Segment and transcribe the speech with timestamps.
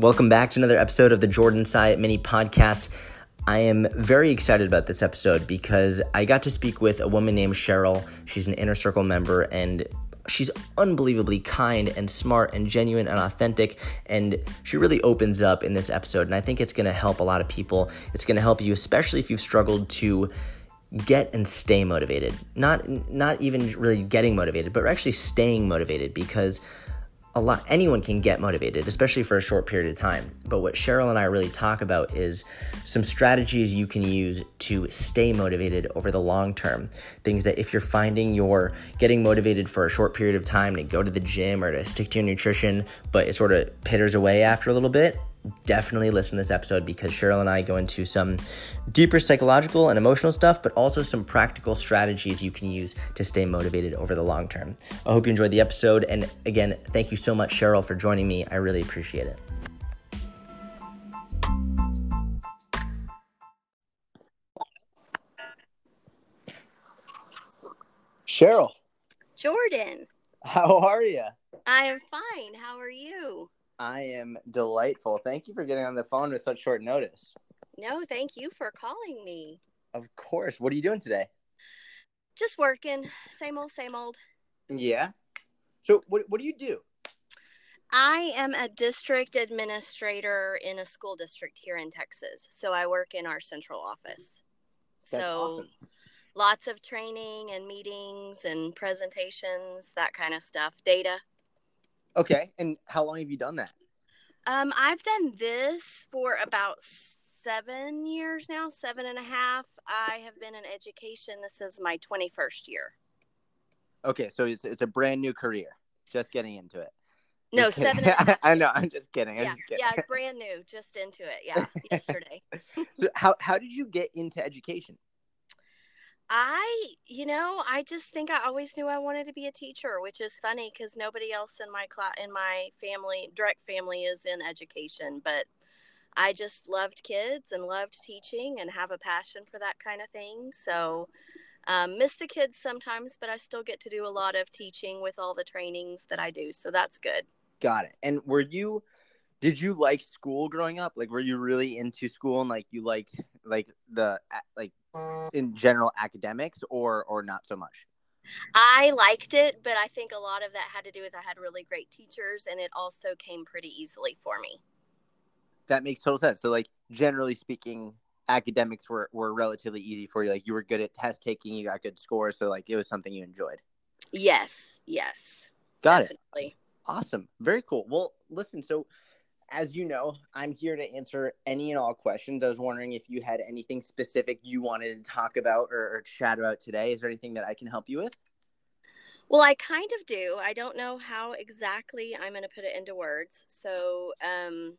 [0.00, 2.88] Welcome back to another episode of the Jordan Syatt Mini Podcast.
[3.46, 7.34] I am very excited about this episode because I got to speak with a woman
[7.34, 8.02] named Cheryl.
[8.24, 9.86] She's an inner circle member and
[10.26, 15.74] she's unbelievably kind and smart and genuine and authentic and she really opens up in
[15.74, 17.90] this episode and I think it's going to help a lot of people.
[18.14, 20.30] It's going to help you especially if you've struggled to
[21.04, 22.32] get and stay motivated.
[22.54, 26.62] Not not even really getting motivated, but actually staying motivated because
[27.34, 30.30] a lot anyone can get motivated especially for a short period of time.
[30.46, 32.44] But what cheryl and i really talk about is
[32.84, 36.88] some strategies you can use to stay motivated over the long term.
[37.22, 40.82] Things that if you're finding you're getting motivated for a short period of time to
[40.82, 44.14] go to the gym or to stick to your nutrition but it sort of pitters
[44.14, 45.18] away after a little bit
[45.64, 48.36] definitely listen to this episode because Cheryl and I go into some
[48.92, 53.44] deeper psychological and emotional stuff, but also some practical strategies you can use to stay
[53.44, 54.76] motivated over the long term.
[55.06, 56.04] I hope you enjoyed the episode.
[56.04, 58.44] And again, thank you so much, Cheryl, for joining me.
[58.46, 59.40] I really appreciate it.
[68.26, 68.70] Cheryl.
[69.36, 70.06] Jordan.
[70.44, 71.24] How are you?
[71.66, 72.54] I am fine.
[72.54, 73.50] How are you?
[73.80, 75.18] I am delightful.
[75.24, 77.34] Thank you for getting on the phone with such short notice.
[77.78, 79.58] No, thank you for calling me.
[79.94, 80.60] Of course.
[80.60, 81.28] What are you doing today?
[82.36, 83.08] Just working.
[83.38, 84.18] Same old, same old.
[84.68, 85.08] Yeah.
[85.80, 86.80] So, what, what do you do?
[87.90, 92.48] I am a district administrator in a school district here in Texas.
[92.50, 94.42] So, I work in our central office.
[95.10, 95.68] That's so, awesome.
[96.36, 101.16] lots of training and meetings and presentations, that kind of stuff, data.
[102.16, 102.52] Okay.
[102.58, 103.72] And how long have you done that?
[104.46, 109.66] Um, I've done this for about seven years now, seven and a half.
[109.86, 111.36] I have been in education.
[111.42, 112.92] This is my 21st year.
[114.04, 114.28] Okay.
[114.28, 115.68] So, it's, it's a brand new career.
[116.10, 116.90] Just getting into it.
[117.52, 118.38] No, Just seven and a half.
[118.42, 118.70] I know.
[118.74, 119.38] I'm just kidding.
[119.38, 119.84] I'm yeah, just kidding.
[119.84, 121.40] yeah, brand new, just into it.
[121.44, 122.42] Yeah, yesterday.
[122.94, 124.96] so, how, how did you get into education?
[126.32, 130.00] I, you know, I just think I always knew I wanted to be a teacher,
[130.00, 134.24] which is funny because nobody else in my class, in my family, direct family, is
[134.24, 135.20] in education.
[135.24, 135.46] But
[136.16, 140.08] I just loved kids and loved teaching and have a passion for that kind of
[140.10, 140.50] thing.
[140.52, 141.08] So,
[141.66, 145.02] um, miss the kids sometimes, but I still get to do a lot of teaching
[145.02, 146.52] with all the trainings that I do.
[146.52, 147.24] So that's good.
[147.60, 147.96] Got it.
[148.02, 148.82] And were you,
[149.40, 150.92] did you like school growing up?
[150.96, 154.20] Like, were you really into school and like you liked like the,
[154.56, 154.72] like,
[155.32, 157.86] in general academics or or not so much?
[158.54, 161.22] I liked it, but I think a lot of that had to do with I
[161.26, 164.60] had really great teachers and it also came pretty easily for me.
[165.68, 166.40] that makes total sense.
[166.40, 167.94] So like generally speaking
[168.28, 170.30] academics were were relatively easy for you.
[170.30, 172.88] Like you were good at test taking you got good scores so like it was
[172.88, 173.58] something you enjoyed.
[174.12, 175.50] Yes, yes.
[175.82, 176.18] got it.
[176.86, 177.28] Awesome.
[177.40, 177.86] Very cool.
[177.88, 178.86] Well listen so
[179.50, 183.08] as you know i'm here to answer any and all questions i was wondering if
[183.08, 187.00] you had anything specific you wanted to talk about or, or chat about today is
[187.00, 188.16] there anything that i can help you with
[189.28, 190.38] Well, I kind of do.
[190.42, 193.46] I don't know how exactly I'm going to put it into words.
[193.48, 194.76] So, um,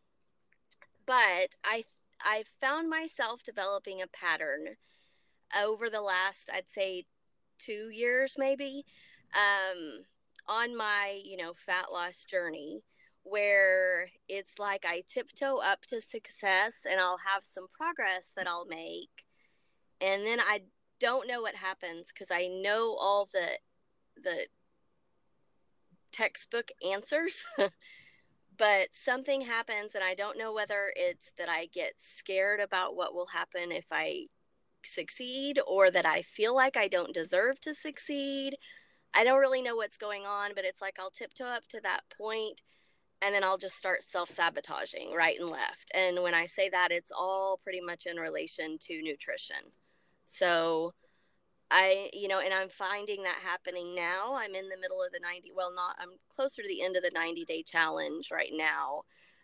[1.06, 1.86] but I
[2.22, 4.76] I found myself developing a pattern
[5.60, 7.06] over the last, I'd say,
[7.60, 8.84] two years maybe,
[9.34, 10.04] um,
[10.48, 12.84] on my you know fat loss journey,
[13.24, 18.66] where it's like I tiptoe up to success and I'll have some progress that I'll
[18.66, 19.26] make,
[20.00, 20.62] and then I
[21.00, 23.50] don't know what happens because I know all the
[24.24, 24.48] the
[26.12, 27.46] textbook answers.
[28.58, 33.16] But something happens and i don't know whether it's that i get scared about what
[33.16, 34.26] will happen if i
[34.84, 38.56] succeed or that i feel like i don't deserve to succeed.
[39.14, 42.02] I don't really know what's going on but it's like i'll tiptoe up to that
[42.16, 42.62] point
[43.22, 47.12] and then i'll just start self-sabotaging right and left and when i say that it's
[47.12, 49.58] all pretty much in relation to nutrition
[50.26, 50.94] so
[51.74, 54.36] I, you know, and I'm finding that happening now.
[54.36, 57.02] I'm in the middle of the 90, well, not, I'm closer to the end of
[57.02, 59.04] the 90 day challenge right now,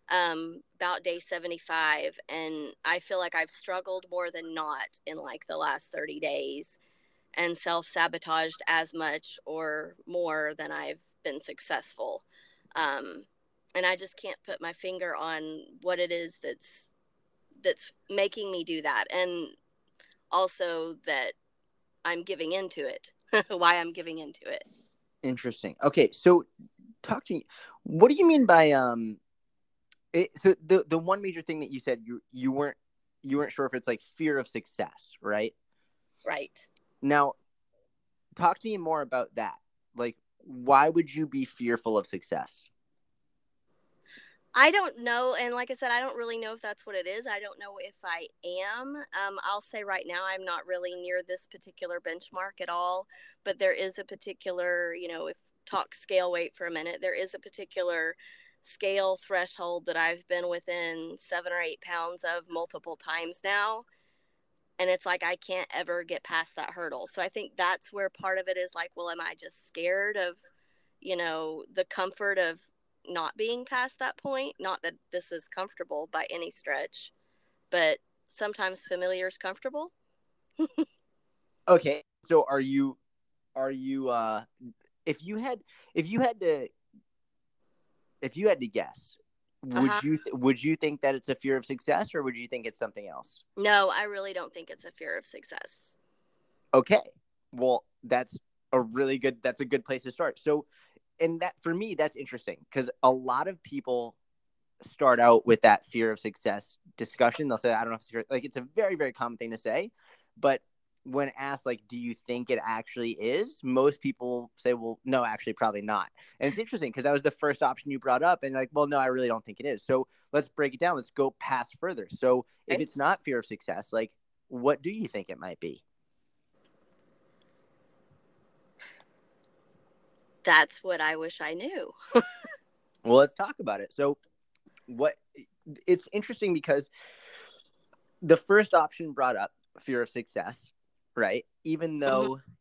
[0.09, 2.19] um, about day 75.
[2.27, 6.79] And I feel like I've struggled more than not in like the last 30 days
[7.33, 12.25] and self sabotaged as much or more than I've been successful.
[12.75, 13.23] Um,
[13.75, 15.41] and I just can't put my finger on
[15.81, 16.89] what it is that's,
[17.63, 19.05] that's making me do that.
[19.13, 19.47] And
[20.31, 21.33] also that
[22.05, 23.11] I'm giving into it,
[23.49, 24.63] why I'm giving into it.
[25.23, 25.75] Interesting.
[25.83, 26.45] Okay, so
[27.03, 27.45] talk to me.
[27.83, 29.17] What do you mean by um?
[30.13, 32.77] It, so the the one major thing that you said you you weren't
[33.23, 35.53] you weren't sure if it's like fear of success, right?
[36.25, 36.67] Right.
[37.01, 37.33] Now,
[38.35, 39.55] talk to me more about that.
[39.95, 42.69] Like, why would you be fearful of success?
[44.59, 47.05] I don't know, and like I said, I don't really know if that's what it
[47.05, 47.27] is.
[47.27, 48.95] I don't know if I am.
[48.95, 53.05] Um, I'll say right now, I'm not really near this particular benchmark at all.
[53.45, 55.37] But there is a particular, you know, if
[55.67, 58.15] talk scale weight for a minute, there is a particular
[58.63, 63.85] scale threshold that I've been within seven or eight pounds of multiple times now.
[64.79, 67.05] And it's like I can't ever get past that hurdle.
[67.05, 70.17] So I think that's where part of it is like, well, am I just scared
[70.17, 70.33] of,
[70.99, 72.57] you know, the comfort of
[73.07, 74.55] not being past that point?
[74.59, 77.13] Not that this is comfortable by any stretch,
[77.71, 79.91] but sometimes familiar is comfortable.
[81.67, 82.03] okay.
[82.25, 82.97] So are you,
[83.55, 84.43] are you, uh,
[85.05, 85.59] if you had,
[85.93, 86.67] if you had to
[88.21, 89.17] if you had to guess,
[89.63, 90.01] would uh-huh.
[90.03, 92.65] you th- would you think that it's a fear of success or would you think
[92.65, 93.43] it's something else?
[93.55, 95.95] No, I really don't think it's a fear of success.
[96.73, 97.01] Okay.
[97.51, 98.37] Well, that's
[98.71, 100.39] a really good that's a good place to start.
[100.39, 100.65] So,
[101.19, 104.15] and that for me that's interesting cuz a lot of people
[104.85, 107.47] start out with that fear of success discussion.
[107.47, 109.57] They'll say I don't know if it's like it's a very very common thing to
[109.57, 109.91] say,
[110.37, 110.61] but
[111.03, 113.59] when asked like do you think it actually is?
[113.63, 116.09] Most people say well no actually probably not.
[116.39, 118.87] And it's interesting because that was the first option you brought up and like well
[118.87, 119.83] no i really don't think it is.
[119.83, 120.95] So let's break it down.
[120.95, 122.07] Let's go past further.
[122.09, 122.45] So okay.
[122.75, 124.11] if it's not fear of success like
[124.49, 125.83] what do you think it might be
[130.47, 131.91] that's what i wish i knew
[133.03, 134.17] well let's talk about it so
[134.87, 135.13] what
[135.85, 136.89] it's interesting because
[138.21, 140.71] the first option brought up fear of success
[141.17, 141.45] right?
[141.65, 141.99] Even mm-hmm.
[141.99, 142.51] though mm-hmm.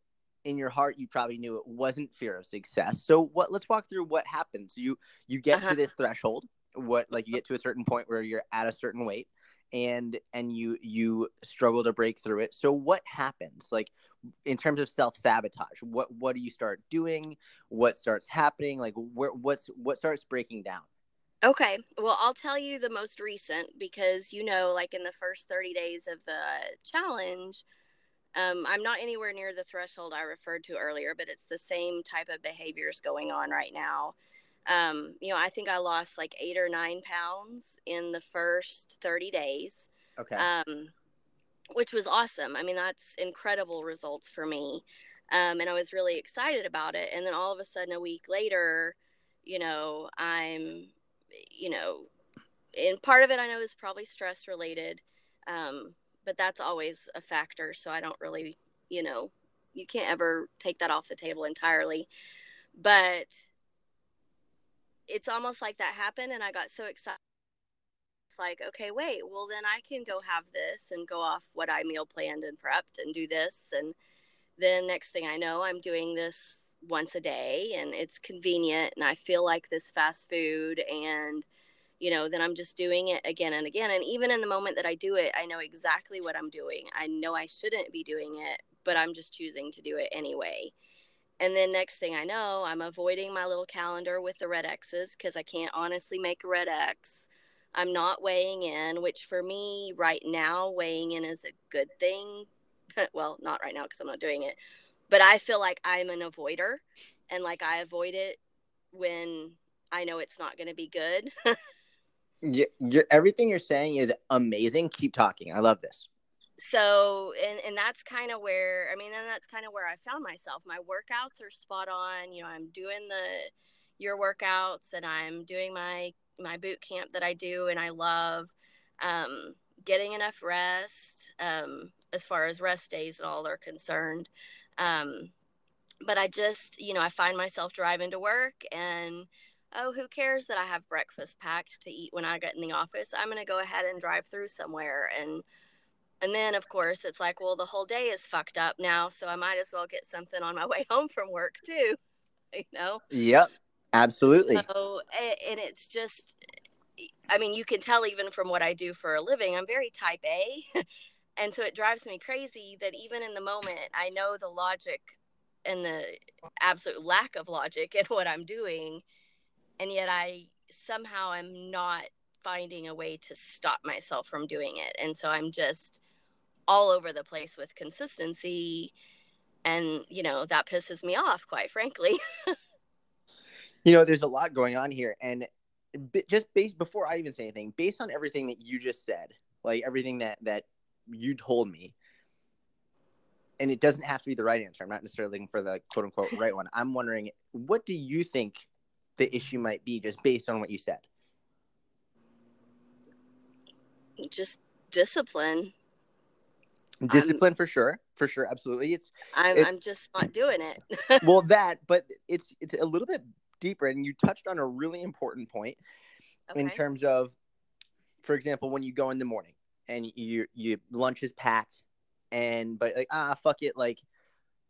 [0.44, 3.04] in your heart you probably knew it wasn't fear of success.
[3.04, 4.72] So what let's walk through what happens.
[4.74, 4.98] You
[5.28, 5.70] you get uh-huh.
[5.70, 8.72] to this threshold, what like you get to a certain point where you're at a
[8.72, 9.28] certain weight
[9.72, 12.54] and and you you struggle to break through it.
[12.54, 13.66] So what happens?
[13.70, 13.90] Like
[14.44, 17.36] in terms of self-sabotage, what what do you start doing?
[17.68, 18.78] What starts happening?
[18.78, 20.82] Like where what's what starts breaking down?
[21.44, 21.78] Okay.
[21.98, 25.74] Well, I'll tell you the most recent because you know, like in the first 30
[25.74, 26.38] days of the
[26.84, 27.64] challenge,
[28.34, 32.02] um, I'm not anywhere near the threshold I referred to earlier, but it's the same
[32.02, 34.14] type of behaviors going on right now.
[34.68, 38.98] Um, you know, I think I lost like eight or nine pounds in the first
[39.00, 39.88] 30 days.
[40.18, 40.36] Okay.
[40.36, 40.88] Um,
[41.72, 42.56] which was awesome.
[42.56, 44.84] I mean, that's incredible results for me.
[45.32, 47.10] Um, and I was really excited about it.
[47.12, 48.94] And then all of a sudden, a week later,
[49.44, 50.88] you know, I'm,
[51.50, 52.04] you know,
[52.80, 55.00] and part of it I know is probably stress related.
[55.48, 57.72] Um, but that's always a factor.
[57.72, 58.56] So I don't really,
[58.88, 59.30] you know,
[59.74, 62.08] you can't ever take that off the table entirely.
[62.80, 63.26] But
[65.08, 67.18] it's almost like that happened, and I got so excited.
[68.28, 71.70] It's like, okay, wait, well, then I can go have this and go off what
[71.70, 73.66] I meal planned and prepped and do this.
[73.72, 73.94] And
[74.58, 76.58] then next thing I know, I'm doing this
[76.88, 81.44] once a day and it's convenient and I feel like this fast food and
[81.98, 83.90] you know, then I'm just doing it again and again.
[83.90, 86.84] And even in the moment that I do it, I know exactly what I'm doing.
[86.94, 90.72] I know I shouldn't be doing it, but I'm just choosing to do it anyway.
[91.38, 95.14] And then next thing I know, I'm avoiding my little calendar with the red X's
[95.16, 97.28] because I can't honestly make a red X.
[97.74, 102.44] I'm not weighing in, which for me right now, weighing in is a good thing.
[103.12, 104.56] well, not right now because I'm not doing it,
[105.10, 106.76] but I feel like I'm an avoider
[107.28, 108.38] and like I avoid it
[108.92, 109.52] when
[109.92, 111.30] I know it's not going to be good.
[112.40, 114.88] you, you're, everything you're saying is amazing.
[114.88, 115.54] Keep talking.
[115.54, 116.08] I love this.
[116.58, 119.96] So, and, and that's kind of where, I mean, and that's kind of where I
[120.08, 120.62] found myself.
[120.66, 122.32] My workouts are spot on.
[122.32, 123.50] You know, I'm doing the,
[123.98, 128.48] your workouts and I'm doing my, my boot camp that I do and I love,
[129.02, 134.30] um, getting enough rest, um, as far as rest days and all are concerned.
[134.78, 135.30] Um,
[136.06, 139.26] but I just, you know, I find myself driving to work and,
[139.74, 142.72] oh, who cares that I have breakfast packed to eat when I get in the
[142.72, 143.10] office?
[143.14, 145.10] I'm going to go ahead and drive through somewhere.
[145.20, 145.42] And,
[146.22, 149.08] and then of course it's like, well, the whole day is fucked up now.
[149.08, 151.94] So I might as well get something on my way home from work too,
[152.54, 153.00] you know?
[153.10, 153.50] Yep.
[153.92, 154.56] Absolutely.
[154.56, 155.00] So,
[155.48, 156.36] and it's just,
[157.30, 159.90] I mean, you can tell even from what I do for a living, I'm very
[159.90, 160.80] type A.
[161.40, 165.00] and so it drives me crazy that even in the moment, I know the logic
[165.64, 166.04] and the
[166.60, 169.00] absolute lack of logic in what I'm doing
[169.78, 172.04] and yet I somehow am not
[172.46, 174.94] finding a way to stop myself from doing it.
[175.02, 176.00] And so I'm just
[176.68, 178.92] all over the place with consistency.
[179.64, 182.20] And, you know, that pisses me off, quite frankly.
[183.84, 185.16] you know, there's a lot going on here.
[185.20, 185.48] And
[186.30, 189.32] just based before I even say anything, based on everything that you just said,
[189.64, 190.66] like everything that, that
[191.10, 191.94] you told me,
[193.58, 194.84] and it doesn't have to be the right answer.
[194.84, 196.68] I'm not necessarily looking for the quote unquote right one.
[196.72, 198.54] I'm wondering, what do you think
[199.16, 201.00] the issue might be just based on what you said?
[204.30, 205.72] Just discipline.
[207.06, 208.94] Discipline I'm, for sure, for sure, absolutely.
[208.94, 211.22] It's I'm it's, I'm just not doing it.
[211.24, 213.22] well, that, but it's it's a little bit
[213.60, 215.76] deeper, and you touched on a really important point
[216.50, 216.60] okay.
[216.60, 217.30] in terms of,
[218.22, 219.52] for example, when you go in the morning
[219.88, 221.82] and you you lunch is packed,
[222.32, 223.98] and but like ah fuck it, like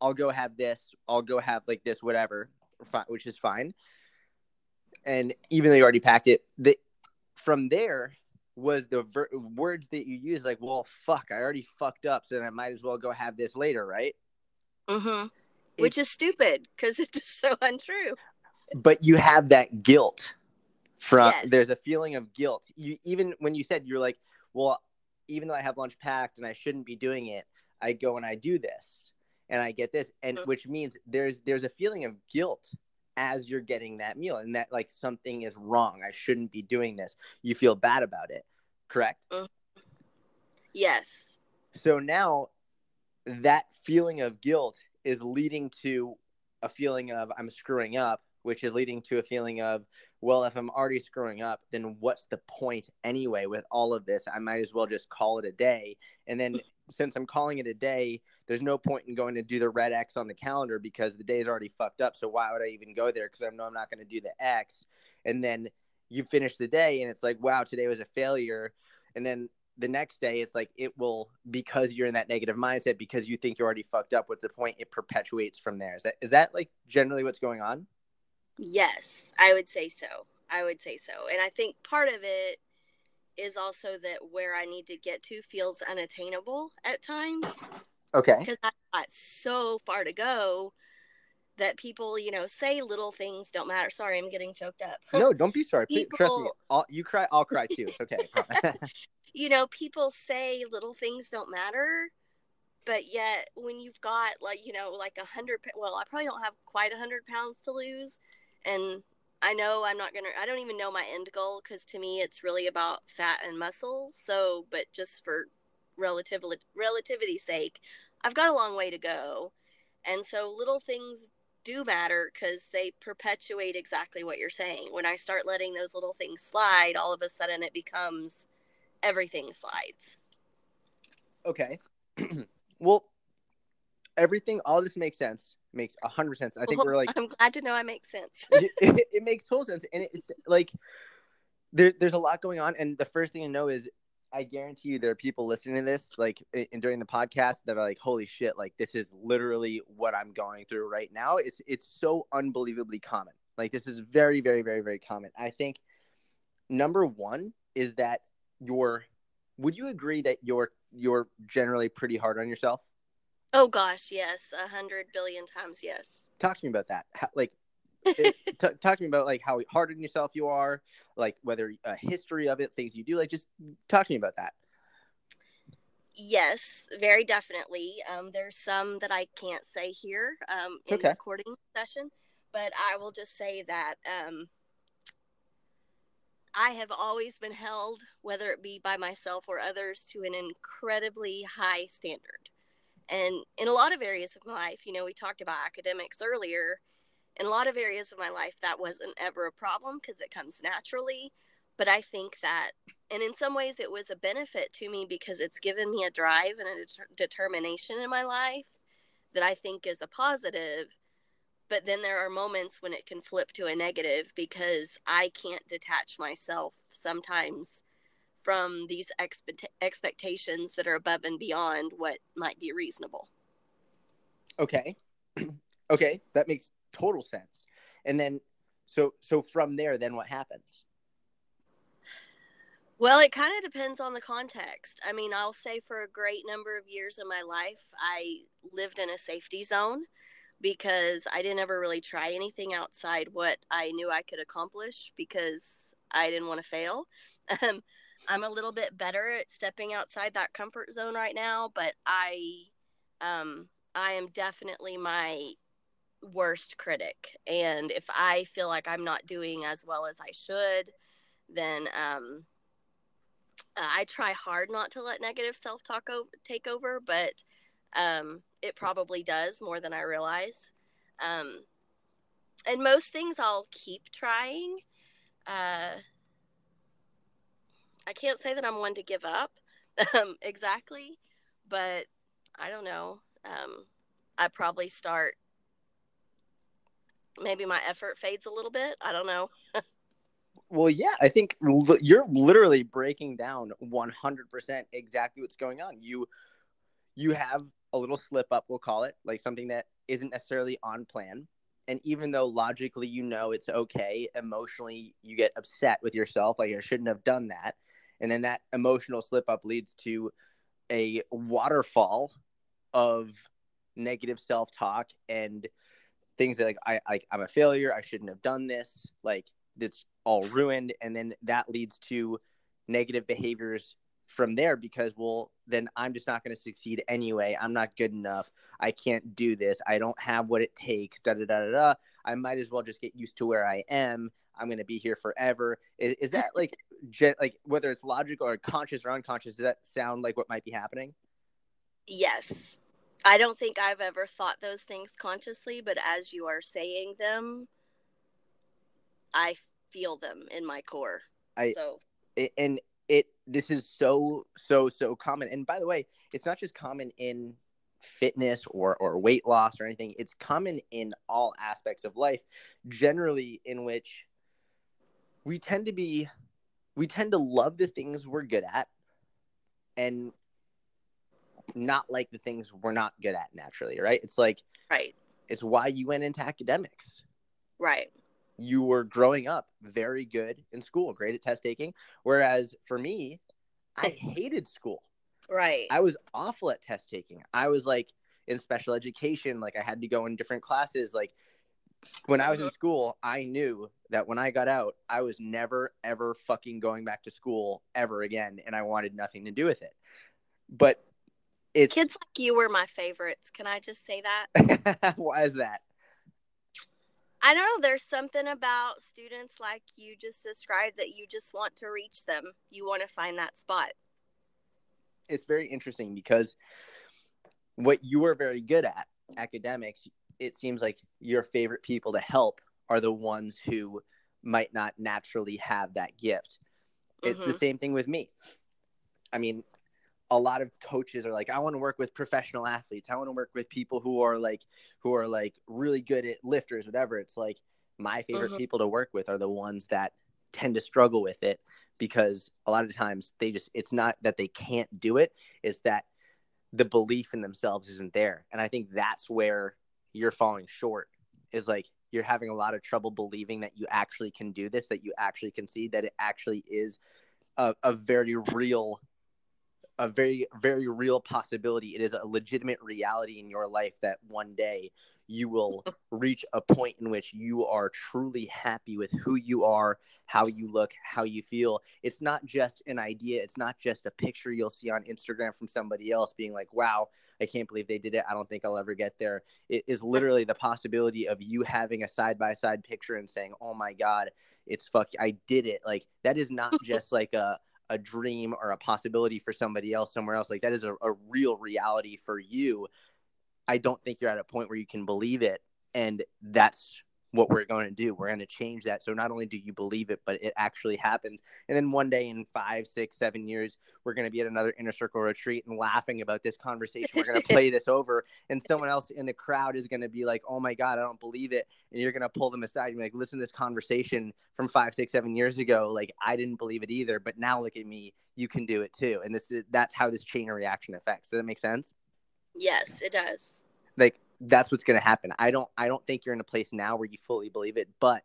[0.01, 2.51] I'll go have this, I'll go have like this, whatever,
[3.07, 3.73] which is fine.
[5.05, 6.77] And even though you already packed it, the
[7.37, 8.17] from there
[8.57, 12.37] was the ver- words that you use like, well, fuck, I already fucked up, so
[12.37, 14.17] then I might as well go have this later, right?
[14.89, 15.27] Mm-hmm.
[15.79, 18.15] Which is stupid because it's so untrue.
[18.75, 20.35] But you have that guilt
[20.99, 21.51] from yes.
[21.51, 22.65] there's a feeling of guilt.
[22.77, 24.17] You even when you said you're like,
[24.55, 24.83] well,
[25.29, 27.45] even though I have lunch packed and I shouldn't be doing it,
[27.81, 29.13] I go and I do this
[29.49, 30.49] and I get this, and mm-hmm.
[30.49, 32.71] which means there's there's a feeling of guilt
[33.17, 36.97] as you're getting that meal and that like something is wrong i shouldn't be doing
[36.97, 38.45] this you feel bad about it
[38.89, 39.27] correct?
[39.33, 39.49] Mm.
[40.73, 41.11] yes.
[41.75, 42.49] So now
[43.27, 46.15] that feeling of guilt is leading to
[46.63, 49.85] a feeling of i'm screwing up which is leading to a feeling of
[50.21, 54.25] well if i'm already screwing up then what's the point anyway with all of this?
[54.33, 55.97] I might as well just call it a day.
[56.27, 59.59] And then since I'm calling it a day, there's no point in going to do
[59.59, 62.17] the red X on the calendar because the day's already fucked up.
[62.17, 63.29] So why would I even go there?
[63.29, 64.85] Because I know I'm not going to do the X.
[65.25, 65.69] And then
[66.09, 68.73] you finish the day and it's like, wow, today was a failure.
[69.15, 72.99] And then the next day it's like it will because you're in that negative mindset
[72.99, 74.29] because you think you're already fucked up.
[74.29, 74.77] What's the point?
[74.79, 75.97] It perpetuates from there.
[75.97, 77.87] Is that is that like generally what's going on?
[78.59, 80.07] Yes, I would say so.
[80.49, 81.13] I would say so.
[81.31, 82.59] And I think part of it
[83.37, 87.47] is also that where I need to get to feels unattainable at times.
[88.15, 88.37] Okay.
[88.39, 90.73] Because I've got so far to go
[91.59, 93.91] that people, you know, say little things don't matter.
[93.91, 94.99] Sorry, I'm getting choked up.
[95.13, 95.87] no, don't be sorry.
[95.87, 96.17] People...
[96.17, 96.51] Trust me.
[96.71, 97.87] I'll, you cry, I'll cry too.
[97.89, 98.19] It's okay.
[99.35, 102.11] you know, people say little things don't matter,
[102.85, 106.43] but yet when you've got like, you know, like a hundred, well, I probably don't
[106.43, 108.19] have quite a hundred pounds to lose.
[108.65, 109.03] And
[109.43, 110.29] I know I'm not gonna.
[110.41, 113.59] I don't even know my end goal because to me it's really about fat and
[113.59, 114.11] muscle.
[114.15, 115.47] So, but just for
[115.99, 117.81] relativity relativity's sake,
[118.25, 119.53] I've got a long way to go,
[120.05, 121.31] and so little things
[121.65, 124.89] do matter because they perpetuate exactly what you're saying.
[124.93, 128.47] When I start letting those little things slide, all of a sudden it becomes
[129.03, 130.17] everything slides.
[131.45, 131.79] Okay.
[132.79, 133.05] well,
[134.17, 136.57] everything, all this makes sense makes a hundred sense.
[136.57, 137.11] I think well, we're like.
[137.17, 138.47] I'm glad to know I make sense.
[138.51, 140.73] it, it, it, makes total sense, and it's like
[141.73, 143.89] there, there's a lot going on, and the first thing to know is.
[144.33, 147.79] I guarantee you, there are people listening to this, like, and during the podcast, that
[147.79, 148.59] are like, "Holy shit!
[148.59, 153.33] Like, this is literally what I'm going through right now." It's it's so unbelievably common.
[153.57, 155.31] Like, this is very, very, very, very common.
[155.39, 155.79] I think
[156.69, 158.23] number one is that
[158.61, 159.05] you're.
[159.59, 162.83] Would you agree that you're you're generally pretty hard on yourself?
[163.59, 166.29] Oh gosh, yes, a hundred billion times yes.
[166.39, 167.07] Talk to me about that.
[167.15, 167.53] How, like,
[168.05, 170.83] it, t- talk to me about like how hard on yourself you are,
[171.17, 173.17] like whether a history of it, things you do.
[173.17, 173.47] Like, just
[173.89, 174.53] talk to me about that.
[176.15, 177.95] Yes, very definitely.
[178.15, 181.05] Um, there's some that I can't say here um, in okay.
[181.05, 182.11] the recording session,
[182.53, 184.49] but I will just say that um,
[186.55, 191.47] I have always been held, whether it be by myself or others, to an incredibly
[191.57, 192.51] high standard.
[193.09, 196.19] And in a lot of areas of my life, you know, we talked about academics
[196.23, 196.81] earlier.
[197.39, 200.31] In a lot of areas of my life, that wasn't ever a problem because it
[200.31, 201.33] comes naturally.
[201.77, 202.71] But I think that,
[203.11, 206.11] and in some ways, it was a benefit to me because it's given me a
[206.11, 208.67] drive and a det- determination in my life
[209.35, 210.87] that I think is a positive.
[211.69, 215.69] But then there are moments when it can flip to a negative because I can't
[215.69, 217.83] detach myself sometimes
[218.47, 223.29] from these expect- expectations that are above and beyond what might be reasonable.
[224.57, 224.95] Okay.
[225.91, 227.67] okay, that makes total sense.
[228.05, 228.41] And then
[228.85, 230.85] so so from there then what happens?
[233.01, 235.01] Well, it kind of depends on the context.
[235.05, 239.01] I mean, I'll say for a great number of years in my life, I lived
[239.01, 240.05] in a safety zone
[240.61, 245.93] because I didn't ever really try anything outside what I knew I could accomplish because
[246.13, 247.07] I didn't want to fail.
[247.63, 247.81] Um,
[248.29, 252.65] I'm a little bit better at stepping outside that comfort zone right now, but I
[253.21, 255.53] um I am definitely my
[256.23, 257.39] worst critic.
[257.47, 260.91] And if I feel like I'm not doing as well as I should,
[261.49, 262.45] then um
[263.77, 267.45] I try hard not to let negative self-talk o- take over, but
[267.97, 270.73] um it probably does more than I realize.
[271.25, 271.65] Um
[272.67, 274.79] and most things I'll keep trying.
[275.47, 276.01] Uh
[278.07, 279.51] I can't say that I'm one to give up
[280.15, 281.19] um, exactly,
[281.69, 282.07] but
[282.59, 283.21] I don't know.
[283.45, 283.85] Um,
[284.39, 285.35] I probably start.
[287.39, 288.97] Maybe my effort fades a little bit.
[289.01, 289.51] I don't know.
[290.71, 296.01] well, yeah, I think l- you're literally breaking down 100% exactly what's going on.
[296.01, 296.27] You
[297.15, 301.07] you have a little slip up, we'll call it, like something that isn't necessarily on
[301.07, 301.47] plan.
[301.89, 306.75] And even though logically you know it's okay, emotionally you get upset with yourself, like
[306.75, 307.75] I shouldn't have done that.
[308.21, 310.31] And then that emotional slip up leads to
[310.91, 312.33] a waterfall
[312.95, 313.31] of
[313.97, 315.67] negative self talk and
[316.39, 319.47] things that like I like I'm a failure, I shouldn't have done this, like
[319.79, 322.39] it's all ruined, and then that leads to
[322.89, 323.97] negative behaviors
[324.27, 327.57] from there because well then i'm just not going to succeed anyway.
[327.61, 328.51] I'm not good enough.
[328.81, 329.79] I can't do this.
[329.87, 331.21] I don't have what it takes.
[331.21, 331.95] Da da da da, da.
[332.25, 334.99] i might as well just get used to where i am i'm going to be
[334.99, 335.79] here forever.
[335.99, 336.77] Is, is that like
[337.41, 340.71] like whether it's logical or conscious or unconscious does that sound like what might be
[340.71, 341.15] happening?
[342.07, 342.79] Yes.
[343.25, 347.67] I don't think i've ever thought those things consciously but as you are saying them
[349.35, 349.57] i
[349.97, 351.23] feel them in my core.
[351.57, 352.01] I so.
[352.59, 355.49] and it this is so so so common.
[355.51, 357.55] And by the way it's not just common in
[358.01, 360.15] fitness or or weight loss or anything.
[360.19, 362.41] It's common in all aspects of life
[362.89, 364.25] generally in which
[365.47, 366.29] we tend to be
[366.97, 368.89] we tend to love the things we're good at
[369.97, 370.33] and
[371.75, 374.61] not like the things we're not good at naturally right it's like
[374.91, 375.15] right
[375.49, 377.23] it's why you went into academics
[377.79, 378.11] right
[378.59, 381.93] you were growing up very good in school, great at test taking.
[382.23, 383.41] Whereas for me,
[383.97, 385.03] I hated school.
[385.51, 385.87] Right.
[385.91, 387.43] I was awful at test taking.
[387.53, 388.09] I was like
[388.47, 391.13] in special education, like I had to go in different classes.
[391.13, 391.33] Like
[392.27, 395.93] when I was in school, I knew that when I got out, I was never,
[396.05, 398.59] ever fucking going back to school ever again.
[398.67, 399.95] And I wanted nothing to do with it.
[400.69, 401.03] But
[401.75, 403.51] it's kids like you were my favorites.
[403.51, 405.15] Can I just say that?
[405.17, 405.81] Why is that?
[407.43, 407.89] I don't know.
[407.89, 412.45] There's something about students like you just described that you just want to reach them.
[412.71, 413.91] You want to find that spot.
[415.29, 416.57] It's very interesting because
[417.77, 422.61] what you are very good at, academics, it seems like your favorite people to help
[422.89, 424.01] are the ones who
[424.43, 426.59] might not naturally have that gift.
[427.23, 427.51] It's mm-hmm.
[427.51, 428.31] the same thing with me.
[429.33, 429.65] I mean,
[430.31, 433.29] a lot of coaches are like i want to work with professional athletes i want
[433.29, 434.63] to work with people who are like
[434.99, 437.59] who are like really good at lifters whatever it's like
[437.99, 438.59] my favorite mm-hmm.
[438.59, 440.13] people to work with are the ones that
[440.53, 441.61] tend to struggle with it
[441.99, 445.81] because a lot of times they just it's not that they can't do it it's
[445.81, 446.05] that
[446.73, 449.75] the belief in themselves isn't there and i think that's where
[450.17, 451.09] you're falling short
[451.53, 454.89] is like you're having a lot of trouble believing that you actually can do this
[454.89, 456.99] that you actually can see that it actually is
[457.57, 459.01] a, a very real
[459.99, 461.95] a very very real possibility.
[461.95, 464.91] It is a legitimate reality in your life that one day
[465.27, 469.99] you will reach a point in which you are truly happy with who you are
[470.27, 471.81] how you look how you feel.
[472.03, 473.43] It's not just an idea.
[473.43, 477.09] It's not just a picture you'll see on instagram from somebody else being like wow
[477.41, 478.25] i can't believe they did it.
[478.29, 479.43] I don't think i'll ever get there.
[479.69, 483.53] It is literally the possibility of you having a side by side picture and saying
[483.61, 484.31] oh my god
[484.67, 485.81] it's fuck i did it.
[485.87, 487.59] Like that is not just like a
[487.89, 490.51] a dream or a possibility for somebody else somewhere else.
[490.51, 492.89] Like that is a, a real reality for you.
[493.69, 495.63] I don't think you're at a point where you can believe it.
[495.95, 497.03] And that's
[497.37, 498.15] what we're going to do.
[498.15, 499.03] We're going to change that.
[499.03, 501.43] So not only do you believe it, but it actually happens.
[501.69, 504.75] And then one day in five, six, seven years, we're going to be at another
[504.79, 507.09] inner circle retreat and laughing about this conversation.
[507.15, 510.09] We're going to play this over, and someone else in the crowd is going to
[510.09, 512.63] be like, "Oh my god, I don't believe it!" And you're going to pull them
[512.63, 515.91] aside and be like, "Listen to this conversation from five, six, seven years ago.
[515.93, 518.15] Like I didn't believe it either, but now look at me.
[518.37, 521.29] You can do it too." And this is that's how this chain of reaction affects.
[521.29, 521.93] Does that make sense?
[522.57, 523.65] Yes, it does.
[523.97, 525.33] Like that's what's going to happen.
[525.39, 527.89] I don't I don't think you're in a place now where you fully believe it,
[528.01, 528.25] but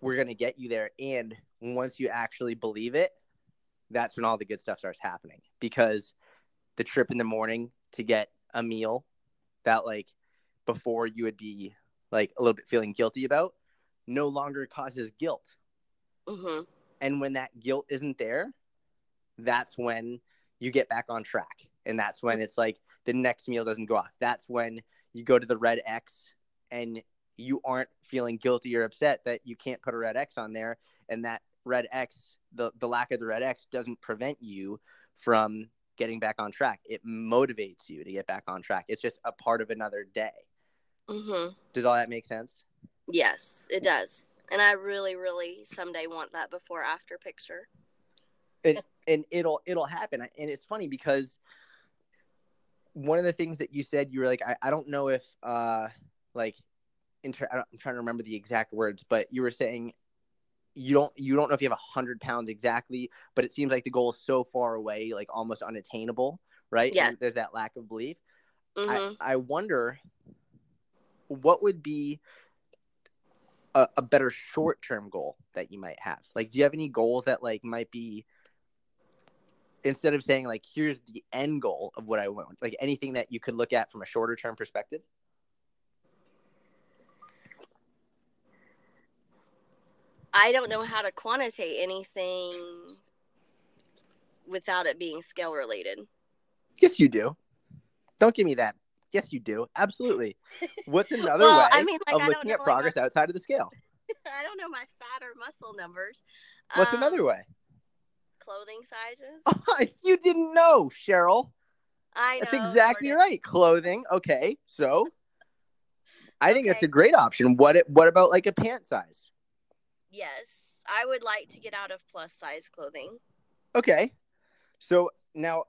[0.00, 3.10] we're going to get you there and once you actually believe it,
[3.90, 6.12] that's when all the good stuff starts happening because
[6.76, 9.04] the trip in the morning to get a meal
[9.64, 10.08] that like
[10.66, 11.74] before you would be
[12.12, 13.54] like a little bit feeling guilty about
[14.06, 15.56] no longer causes guilt.
[16.28, 16.62] Mm-hmm.
[17.00, 18.52] And when that guilt isn't there,
[19.38, 20.20] that's when
[20.58, 21.68] you get back on track.
[21.88, 24.12] And that's when it's like the next meal doesn't go off.
[24.20, 24.80] That's when
[25.12, 26.30] you go to the red X
[26.70, 27.02] and
[27.36, 30.76] you aren't feeling guilty or upset that you can't put a red X on there.
[31.08, 34.78] And that red X, the, the lack of the red X doesn't prevent you
[35.16, 36.80] from getting back on track.
[36.84, 38.84] It motivates you to get back on track.
[38.88, 40.30] It's just a part of another day.
[41.08, 41.54] Mm-hmm.
[41.72, 42.62] Does all that make sense?
[43.10, 44.22] Yes, it does.
[44.52, 47.68] And I really, really someday want that before after picture.
[48.64, 51.38] and and it'll it'll happen and it's funny because
[52.98, 55.24] one of the things that you said you were like i, I don't know if
[55.42, 55.88] uh
[56.34, 56.56] like
[57.22, 59.92] inter- i'm trying to remember the exact words but you were saying
[60.74, 63.70] you don't you don't know if you have a hundred pounds exactly but it seems
[63.70, 67.06] like the goal is so far away like almost unattainable right Yeah.
[67.06, 68.16] there's, there's that lack of belief
[68.76, 69.98] hmm I, I wonder
[71.28, 72.20] what would be
[73.74, 76.20] a, a better short term goal that you might have.
[76.34, 78.24] Like, do you have any goals that like might be
[79.88, 83.32] instead of saying like here's the end goal of what I want, like anything that
[83.32, 85.00] you could look at from a shorter term perspective?
[90.32, 92.52] I don't know how to quantitate anything
[94.46, 96.00] without it being scale related.
[96.80, 97.36] Yes, you do.
[98.20, 98.76] Don't give me that.
[99.10, 99.66] Yes, you do.
[99.74, 100.36] Absolutely.
[100.84, 103.30] What's another Well, way I mean, like, of I looking know, at like, progress outside
[103.30, 103.70] of the scale?
[104.26, 106.22] I don't know my fat or muscle numbers.
[106.76, 107.42] What's Um, another way?
[108.48, 109.90] Clothing sizes.
[110.04, 111.50] you didn't know, Cheryl.
[112.16, 112.46] I know.
[112.50, 113.42] That's exactly Lord, right.
[113.42, 114.04] Clothing.
[114.10, 115.08] Okay, so
[116.40, 117.58] I think that's a great option.
[117.58, 119.30] What it, what about like a pant size?
[120.10, 120.46] Yes,
[120.86, 123.18] I would like to get out of plus size clothing.
[123.74, 124.12] Okay,
[124.78, 125.64] so now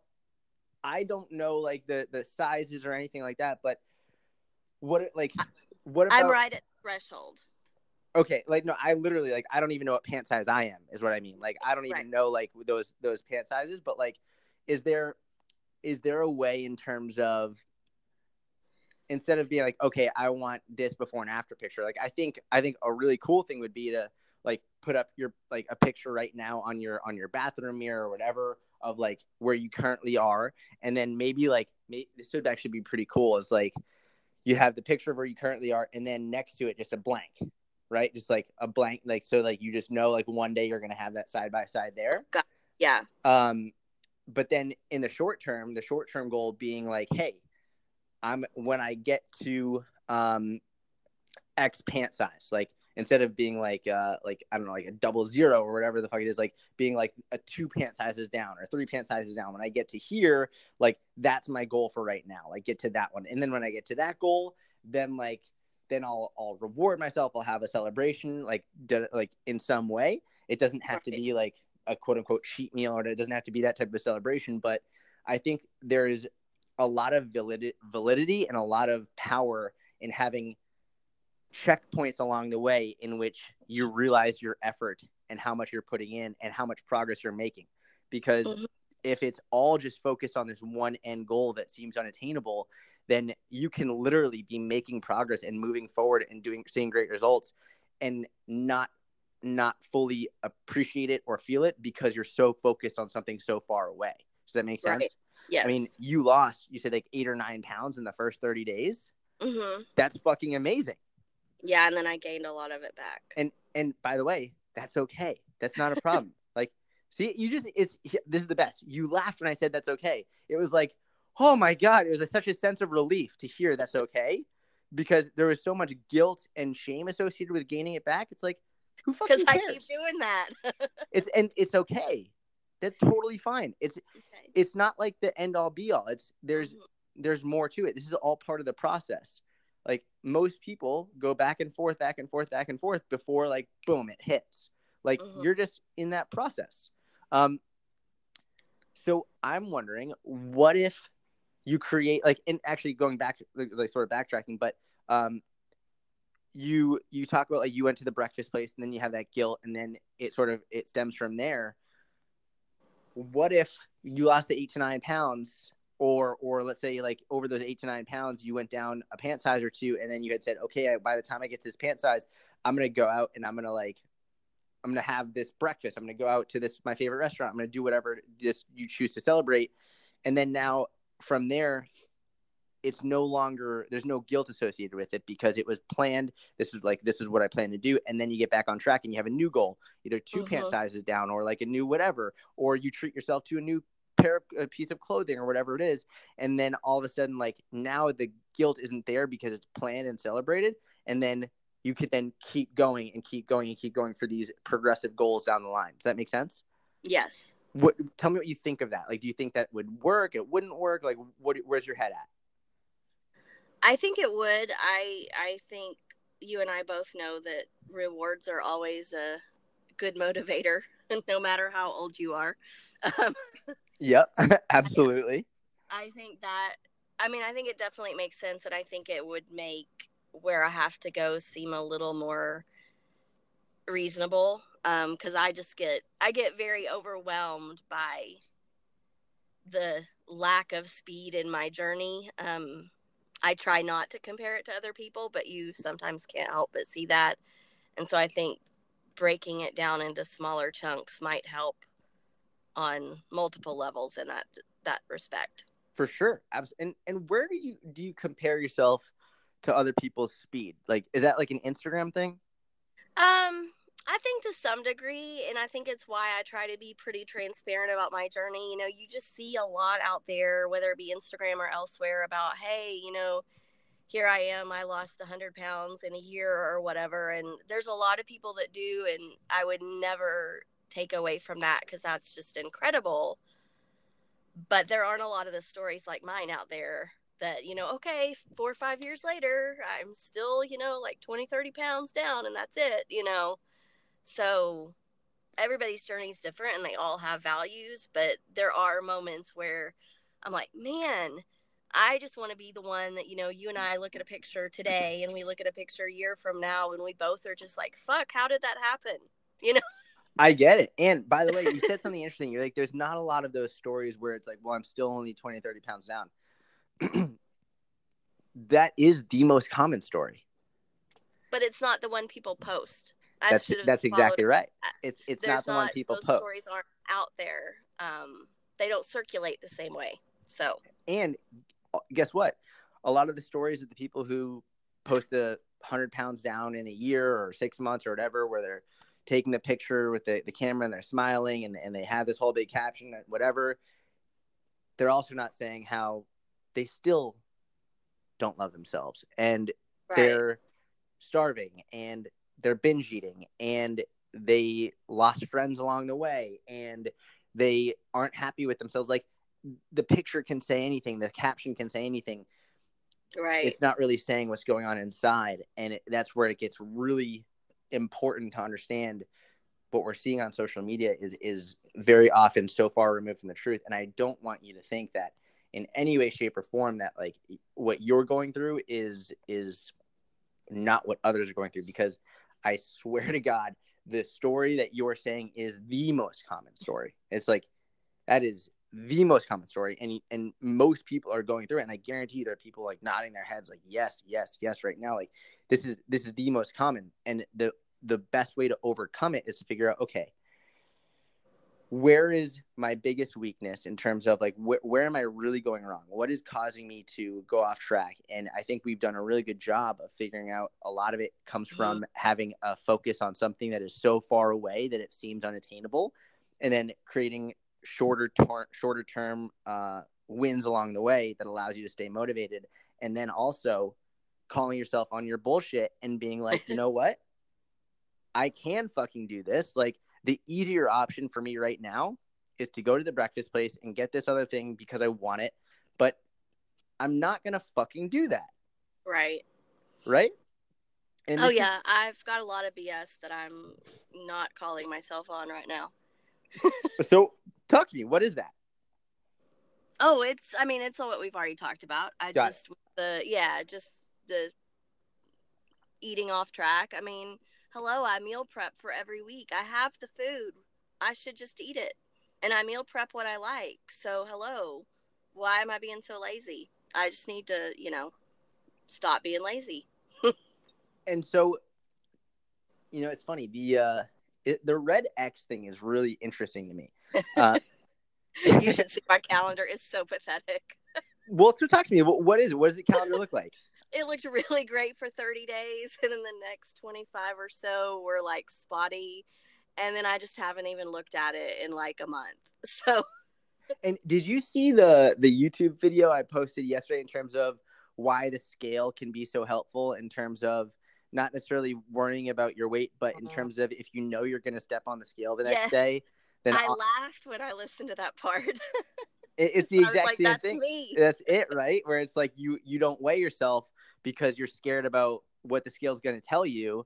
[0.81, 3.81] I don't know like the the sizes or anything like that, but
[4.79, 5.33] what it- like
[5.83, 6.23] what about?
[6.23, 7.41] I'm right at threshold.
[8.15, 10.79] Okay, like no, I literally like I don't even know what pant size I am.
[10.91, 11.39] Is what I mean.
[11.39, 12.07] Like I don't even Right.
[12.09, 13.79] know like those those pant sizes.
[13.79, 14.17] But like,
[14.67, 15.15] is there
[15.83, 17.57] is there a way in terms of
[19.09, 21.83] instead of being like, okay, I want this before and after picture.
[21.83, 24.09] Like I think I think a really cool thing would be to
[24.43, 28.05] like put up your like a picture right now on your on your bathroom mirror
[28.05, 32.47] or whatever of like where you currently are, and then maybe like may, this would
[32.47, 33.37] actually be pretty cool.
[33.37, 33.73] Is like
[34.45, 36.93] you have the picture of where you currently are, and then next to it just
[36.93, 37.31] a blank
[37.89, 38.13] right?
[38.13, 40.95] Just like a blank, like so, like you just know, like one day you're gonna
[40.95, 42.25] have that side by side there.
[42.77, 43.01] Yeah.
[43.25, 43.71] Um,
[44.27, 47.35] but then in the short term, the short term goal being like, hey,
[48.23, 50.59] I'm when I get to um
[51.57, 54.91] X pant size, like instead of being like uh like I don't know, like a
[54.91, 58.29] double zero or whatever the fuck it is, like being like a two pant sizes
[58.29, 59.53] down or three pant sizes down.
[59.53, 60.49] When I get to here,
[60.79, 62.47] like that's my goal for right now.
[62.49, 63.25] Like get to that one.
[63.29, 65.41] And then when I get to that goal, then like
[65.89, 67.31] then I'll I'll reward myself.
[67.35, 70.21] I'll have a celebration, like d- like in some way.
[70.47, 71.55] It doesn't have to be like
[71.87, 74.59] a quote unquote cheat meal, or it doesn't have to be that type of celebration.
[74.59, 74.81] But
[75.25, 76.27] I think there is
[76.77, 80.55] a lot of validity, validity and a lot of power in having
[81.53, 86.11] checkpoints along the way in which you realize your effort and how much you're putting
[86.11, 87.65] in and how much progress you're making.
[88.09, 88.65] Because Mhm.
[89.03, 92.67] if it's all just focused on this one end goal that seems unattainable,
[93.09, 97.51] then you can literally be making progress and moving forward and doing seeing great results
[97.99, 98.89] and not
[99.41, 103.87] not fully appreciate it or feel it because you're so focused on something so far
[103.87, 104.13] away.
[104.45, 105.01] Does that make sense?
[105.01, 105.09] Right.
[105.49, 105.65] Yes.
[105.65, 108.65] I mean, you lost, you said like eight or nine pounds in the first 30
[108.65, 109.11] days.
[109.41, 110.97] hmm That's fucking amazing.
[111.63, 113.21] yeah, and then I gained a lot of it back.
[113.35, 115.41] And and by the way, that's okay.
[115.59, 116.33] That's not a problem.
[116.55, 116.71] like,
[117.09, 118.83] see, you just it's this is the best.
[118.85, 120.25] You laughed when I said that's okay.
[120.47, 120.93] It was like,
[121.39, 124.43] oh my god, it was a, such a sense of relief to hear that's okay,
[124.93, 128.27] because there was so much guilt and shame associated with gaining it back.
[128.31, 128.57] It's like,
[129.05, 130.49] who Because fucking I keep doing that.
[131.11, 132.29] It's and it's okay.
[132.81, 133.73] That's totally fine.
[133.81, 134.51] It's okay.
[134.53, 136.07] it's not like the end all be all.
[136.07, 136.81] It's there's Mhm.
[137.15, 137.95] there's more to it.
[137.95, 139.41] This is all part of the process.
[139.87, 143.67] Like most people go back and forth, back and forth, back and forth before like
[143.87, 144.69] boom, it hits.
[145.03, 145.43] Like Mhm.
[145.43, 146.89] you're just in that process.
[147.31, 147.59] Um
[148.93, 151.09] so I'm wondering what if
[151.69, 154.75] you create like and actually going back like, sort of backtracking, but
[155.07, 155.41] um
[156.53, 159.11] you you talk about like you went to the breakfast place and then you have
[159.11, 161.75] that guilt and then it sort of it stems from there.
[163.13, 167.47] What if you lost the eight to nine pounds or or let's say like over
[167.47, 170.23] those eight to nine pounds you went down a pant size or two and then
[170.23, 172.25] you had said okay by the time i get to this pant size
[172.63, 173.97] i'm gonna go out and i'm gonna like
[174.83, 175.97] i'm gonna have this breakfast.
[175.97, 177.51] I'm gonna go out to this my favorite restaurant.
[177.51, 179.71] I'm gonna do whatever this you choose to celebrate.
[180.25, 180.87] And then now
[181.21, 181.87] from there
[182.81, 186.31] it's no longer there's no guilt associated with it because it was planned.
[186.57, 187.99] This is like this is what i plan to do.
[188.07, 190.45] And then you get back on track and you have a new goal either 2
[190.45, 190.69] pant Mhm.
[190.69, 193.83] sizes down or like a new whatever or you treat yourself to a new
[194.15, 196.05] pair of a piece of clothing or whatever it is.
[196.37, 200.07] And then all of a sudden like now the guilt isn't there because it's planned
[200.07, 200.75] and celebrated.
[201.05, 201.49] And then
[201.83, 205.43] you could then keep going and keep going and keep going for these progressive goals
[205.43, 205.95] down the line.
[205.95, 206.63] Does that make sense?
[207.03, 207.55] Yes.
[207.79, 210.35] What tell me what you think of that like do you think that would work
[210.35, 212.27] it wouldn't work like what where's your head at
[213.81, 214.71] I think it would.
[214.77, 215.97] I I think
[216.41, 219.37] you and I both know that rewards are always a
[219.97, 220.81] good motivator,
[221.27, 222.55] no matter how old you are.
[223.17, 223.33] Um,
[223.99, 224.31] Yep,
[224.69, 225.45] absolutely.
[225.91, 226.75] I think that,
[227.19, 229.87] I mean, I think it definitely makes sense, and I think it would make
[230.31, 232.65] where I have to go seem a little more
[233.87, 234.61] reasonable.
[234.85, 238.35] Um, because I just get, I get very overwhelmed by
[239.69, 242.29] the lack of speed in my journey.
[242.37, 242.89] Um,
[243.41, 246.87] I try not to compare it to other people, but you sometimes can't help but
[246.87, 247.35] see that.
[247.97, 248.59] And so I think
[249.15, 251.75] breaking it down into smaller chunks might help
[252.75, 254.45] on multiple levels in that
[254.85, 255.65] that respect.
[255.95, 256.41] For sure.
[256.79, 259.03] And and where do you do you compare yourself
[259.63, 260.75] to other people's speed?
[260.87, 262.39] Like is that like an Instagram thing?
[263.17, 263.71] Um,
[264.11, 267.25] I think to some degree, and I think it's why I try to be pretty
[267.25, 268.71] transparent about my journey.
[268.71, 272.23] You know, you just see a lot out there, whether it be Instagram or elsewhere,
[272.23, 273.41] about, hey, you know,
[274.07, 277.29] here I am, I lost 100 pounds in a year or whatever.
[277.29, 281.59] And there's a lot of people that do, and I would never take away from
[281.59, 283.37] that because that's just incredible.
[284.69, 287.93] But there aren't a lot of the stories like mine out there that, you know,
[287.93, 292.47] okay, four or five years later, I'm still, you know, like 20, 30 pounds down,
[292.47, 293.57] and that's it, you know.
[294.23, 294.93] So
[295.57, 299.93] everybody's journey is different and they all have values, but there are moments where
[300.43, 301.39] I'm like, man,
[301.93, 304.21] I just want to be the one that, you know, you and I look at
[304.21, 307.13] a picture today and we look at a picture a year from now and we
[307.13, 309.17] both are just like, fuck, how did that happen?
[309.61, 309.81] You know?
[310.37, 310.93] I get it.
[310.97, 312.49] And by the way, you said something interesting.
[312.49, 315.07] You're like, there's not a lot of those stories where it's like, well, I'm still
[315.07, 316.29] only 20, 30 pounds down.
[318.69, 320.45] that is the most common story.
[321.51, 323.13] But it's not the one people post.
[323.41, 324.69] I That's that's exactly right.
[325.01, 326.39] It's it's not the one people those post.
[326.39, 327.75] stories aren't out there.
[327.99, 328.47] Um,
[328.77, 330.19] they don't circulate the same way.
[330.45, 331.37] So And
[331.93, 332.57] uh, guess what?
[333.03, 334.63] A lot of the stories of the people who
[335.05, 338.83] post the hundred pounds down in a year or six months or whatever, where they're
[339.25, 342.37] taking the picture with the, the camera and they're smiling and, and they have this
[342.37, 343.77] whole big caption, and whatever.
[344.97, 346.25] They're also not saying how
[346.73, 347.35] they still
[348.37, 349.71] don't love themselves and
[350.09, 350.15] right.
[350.15, 350.59] they're
[351.19, 352.27] starving and
[352.61, 357.09] they're binge eating and they lost friends along the way and
[357.55, 359.09] they aren't happy with themselves.
[359.09, 359.25] Like
[359.91, 362.45] the picture can say anything, the caption can say anything.
[363.37, 363.65] right.
[363.65, 365.63] It's not really saying what's going on inside.
[365.77, 367.45] And it, that's where it gets really
[367.91, 369.23] important to understand
[369.91, 373.55] what we're seeing on social media is is very often so far removed from the
[373.55, 373.81] truth.
[373.85, 375.33] And I don't want you to think that
[375.73, 377.35] in any way, shape, or form that like
[377.73, 379.91] what you're going through is is
[380.69, 382.17] not what others are going through because
[382.63, 383.73] I swear to God,
[384.05, 387.13] the story that you're saying is the most common story.
[387.31, 387.65] It's like
[388.27, 391.83] that is the most common story, and and most people are going through it.
[391.83, 394.83] And I guarantee you, there are people like nodding their heads, like yes, yes, yes,
[394.83, 395.15] right now.
[395.15, 395.29] Like
[395.69, 397.71] this is this is the most common, and the
[398.03, 400.31] the best way to overcome it is to figure out, okay,
[401.89, 405.83] where is my biggest weakness in terms of like wh- where am I really going
[405.83, 406.03] wrong?
[406.07, 408.17] What is causing me to go off track?
[408.29, 411.19] And I think we've done a really good job of figuring out a lot of
[411.19, 415.11] it comes from having a focus on something that is so far away that it
[415.11, 416.13] seems unattainable,
[416.61, 421.83] and then creating shorter tor- shorter term uh, wins along the way that allows you
[421.83, 422.67] to stay motivated,
[423.01, 423.95] and then also
[424.47, 427.19] calling yourself on your bullshit and being like, you know what,
[428.35, 432.17] I can fucking do this, like the easier option for me right now
[432.57, 435.41] is to go to the breakfast place and get this other thing because I want
[435.41, 435.53] it,
[435.97, 436.17] but
[436.99, 438.49] I'm not gonna fucking do that,
[439.05, 439.41] right.
[440.05, 440.31] right?
[441.27, 443.73] And Oh is- yeah, I've got a lot of BS that I'm
[444.13, 445.91] not calling myself on right now.
[447.07, 447.33] so
[447.67, 448.03] talk to me.
[448.03, 448.51] What is that?
[450.01, 452.11] Oh, it's I mean, it's all what we've already talked about.
[452.19, 452.49] I Got it.
[452.49, 454.49] just the yeah, just the
[456.01, 456.93] eating off track.
[456.97, 457.37] I mean,
[457.69, 459.49] hello, I meal prep for every week.
[459.51, 460.53] I have the food.
[461.01, 461.93] I should just eat it.
[462.41, 463.79] And I meal prep what I like.
[463.89, 464.85] So, hello.
[465.33, 466.71] Why am I being so lazy?
[466.95, 468.11] I just need to, you know,
[468.87, 469.87] stop being lazy.
[471.07, 471.57] And so,
[472.91, 473.47] you know, it's funny.
[473.47, 474.03] The uh,
[474.45, 476.91] it, the red X thing is really interesting to me.
[477.35, 477.59] Uh,
[478.45, 479.67] You should see my calendar.
[479.69, 480.61] It's so pathetic.
[481.27, 482.01] well, so talk to me.
[482.03, 482.55] What, what is it?
[482.55, 483.53] What does the calendar look like?
[483.91, 488.21] It looked really great for 30 days and then the next 25 or so were
[488.23, 489.25] like spotty
[489.81, 493.03] and then i just haven't even looked at it in like a month so
[493.83, 497.59] And did you see the the YouTube video I posted yesterday in terms of
[497.95, 500.71] why the scale can be so helpful in terms of
[501.11, 503.29] not necessarily worrying about your weight, but in Mhm.
[503.35, 505.71] terms of if you know you're going to step on the scale the next Yes.
[505.71, 506.03] day,
[506.43, 508.43] then i on- laughed when i listened to that part
[509.37, 510.59] it's the exact like same that's thing.
[510.59, 511.81] me That's it, right?
[511.85, 513.65] Where it's like you you don't weigh yourself
[514.03, 516.85] because you're scared about what the scale is going to tell you.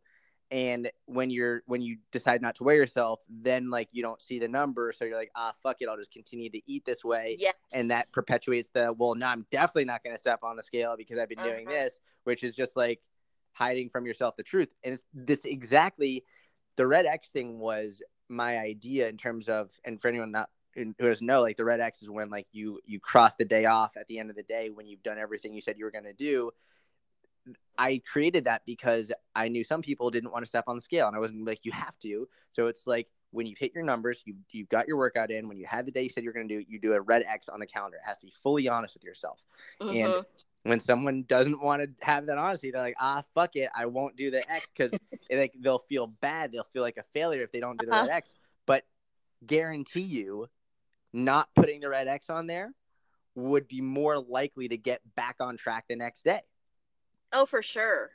[0.51, 4.37] And when you're when you decide not to weigh yourself then like you don't see
[4.37, 4.93] the number.
[4.95, 5.87] So you're like ah fuck it.
[5.89, 7.37] I'll just continue to eat this way.
[7.39, 7.55] Yes.
[7.73, 10.95] and that perpetuates the well no i'm definitely not going to step on the scale
[10.97, 11.75] because i've been doing Uh-huh.
[11.83, 12.99] this which is just like
[13.53, 14.69] hiding from yourself the truth.
[14.83, 16.23] And it's this exactly
[16.75, 20.93] the red x thing was my idea in terms of and for anyone not who
[20.99, 23.95] doesn't know like the red x is when like you you cross the day off
[23.97, 26.03] at the end of the day when you've done everything you said you were going
[26.03, 26.51] to do
[27.77, 31.07] I created that because I knew some people didn't want to step on the scale,
[31.07, 32.27] and I wasn't like you have to.
[32.51, 35.47] So it's like when you've hit your numbers, you you've got your workout in.
[35.47, 37.23] When you had the day you said you're going to do, you do a red
[37.27, 37.97] X on the calendar.
[37.97, 39.43] It has to be fully honest with yourself.
[39.81, 40.05] Mhm.
[40.05, 40.25] And
[40.63, 44.15] when someone doesn't want to have that honesty, they're like, ah, fuck it, I won't
[44.15, 44.91] do the X because
[45.31, 46.51] like they'll feel bad.
[46.51, 48.05] They'll feel like a failure if they don't do the Uh-huh.
[48.05, 48.33] red X.
[48.65, 48.85] But
[49.45, 50.47] guarantee you,
[51.11, 52.71] not putting the red X on there
[53.35, 56.41] would be more likely to get back on track the next day.
[57.33, 58.11] Oh, for sure.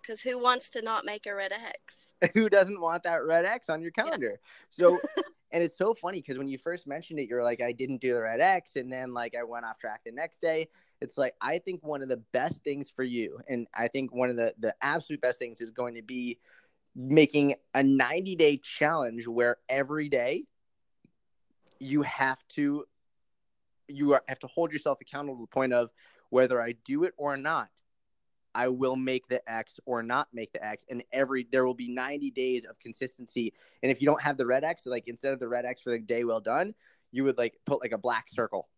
[0.00, 2.12] Because who wants to not make a red X?
[2.34, 4.38] who doesn't want that red X on your calendar?
[4.70, 4.98] So,
[5.52, 8.14] and it's so funny because when you first mentioned it, you're like, I didn't do
[8.14, 10.68] the red X, and then like I went off track the next day.
[11.00, 14.30] It's like I think one of the best things for you, and I think one
[14.30, 16.38] of the the absolute best things is going to be
[16.94, 20.44] making a 90 day challenge where every day
[21.78, 22.84] you have to
[23.88, 25.90] you are, have to hold yourself accountable to the point of
[26.28, 27.68] whether I do it or not.
[28.54, 30.82] I will make the X or not make the X.
[30.88, 33.52] And every there will be 90 days of consistency.
[33.82, 35.90] And if you don't have the red X, like instead of the red X for
[35.90, 36.74] the day well done,
[37.12, 38.68] you would like put like a black circle.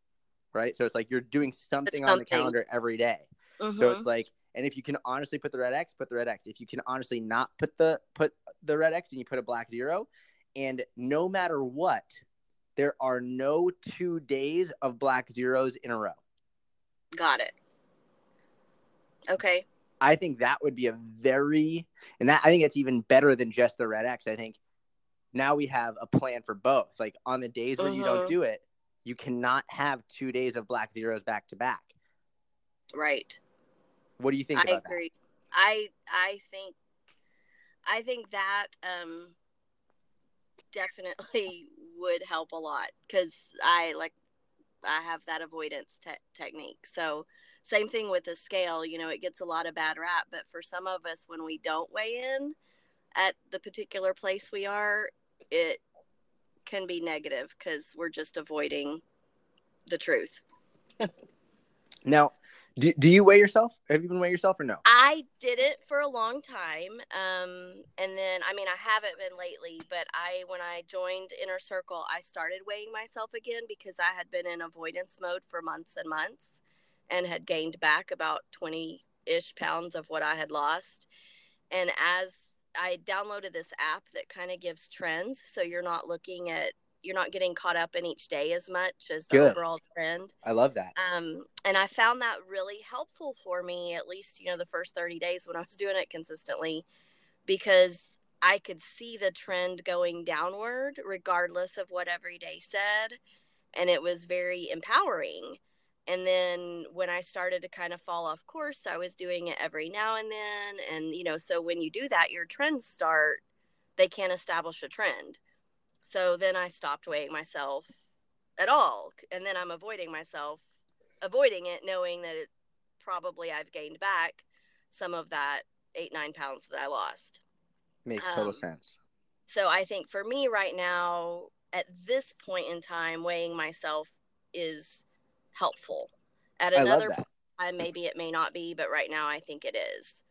[0.52, 0.76] Right.
[0.76, 3.20] So it's like you're doing something, on the calendar every day.
[3.58, 3.92] So Mhm.
[3.96, 6.46] it's like and if you can honestly put the red X, put the red X.
[6.46, 9.42] If you can honestly not put the put the red X and you put a
[9.42, 10.08] black zero,
[10.54, 12.04] and no matter what,
[12.76, 16.12] there are no two days of black zeros in a row.
[17.16, 17.52] Got it.
[19.30, 19.66] Okay.
[20.00, 21.86] I think that would be a very,
[22.18, 24.26] and that I think it's even better than just the red X.
[24.26, 24.56] I think
[25.32, 26.88] now we have a plan for both.
[26.98, 28.26] Like on the days where you don't Mhm.
[28.26, 28.62] do it,
[29.04, 31.82] you cannot have two days of black zeros back to back.
[32.94, 33.38] Right.
[34.18, 35.12] What do you think I about agree.
[35.52, 36.74] I I think
[37.86, 39.34] I think that um
[40.72, 43.32] definitely would help a lot because
[43.62, 44.12] I like
[44.84, 46.84] I have that avoidance te- technique.
[46.86, 47.26] So
[47.62, 48.84] same thing with the scale.
[48.84, 51.44] You know, it gets a lot of bad rap, but for some of us, when
[51.44, 52.54] we don't weigh in
[53.16, 55.08] at the particular place we are,
[55.50, 55.80] it
[56.64, 59.00] can be negative because we're just avoiding
[59.88, 60.42] the truth.
[62.04, 62.32] Now,
[62.78, 63.78] do, do you weigh yourself?
[63.88, 64.76] Have you been weighing yourself or no?
[64.86, 67.00] I did it for a long time.
[67.12, 71.58] Um, and then, I mean, I haven't been lately, but I, when I joined Inner
[71.58, 75.96] Circle, I started weighing myself again because I had been in avoidance mode for months
[75.96, 76.62] and months
[77.12, 81.06] and had gained back about 20 ish pounds of what I had lost.
[81.70, 82.28] And as
[82.76, 86.72] I downloaded this app that kind of gives trends, so you're not looking at,
[87.02, 89.52] you're not getting caught up in each day as much as the Good.
[89.52, 90.92] overall trend I love that.
[91.14, 94.94] um, and I found that really helpful for me, at least, you know, the first
[94.94, 96.84] 30 days when I was doing it consistently,
[97.46, 98.02] because
[98.40, 103.18] I could see the trend going downward regardless of what every day said.
[103.74, 105.56] And it was very empowering.
[106.06, 109.56] And then when I started to kind of fall off course, I was doing it
[109.60, 110.76] every now and then.
[110.92, 113.38] And, you know, so when you do that, your trends start,
[113.96, 115.38] they can't establish a trend.
[116.02, 117.86] So then I stopped weighing myself
[118.58, 119.10] at all.
[119.30, 120.60] And then I'm avoiding myself
[121.22, 122.48] avoiding it, knowing that it
[123.02, 124.44] probably I've gained back
[124.90, 125.62] some of that
[125.94, 127.40] eight, nine pounds that I lost.
[128.04, 128.96] Makes total um, sense.
[129.46, 134.08] So I think for me right now, at this point in time, weighing myself
[134.52, 135.04] is
[135.52, 136.10] helpful.
[136.60, 137.08] At another
[137.58, 140.24] time, maybe it may not be, but right now I think it is.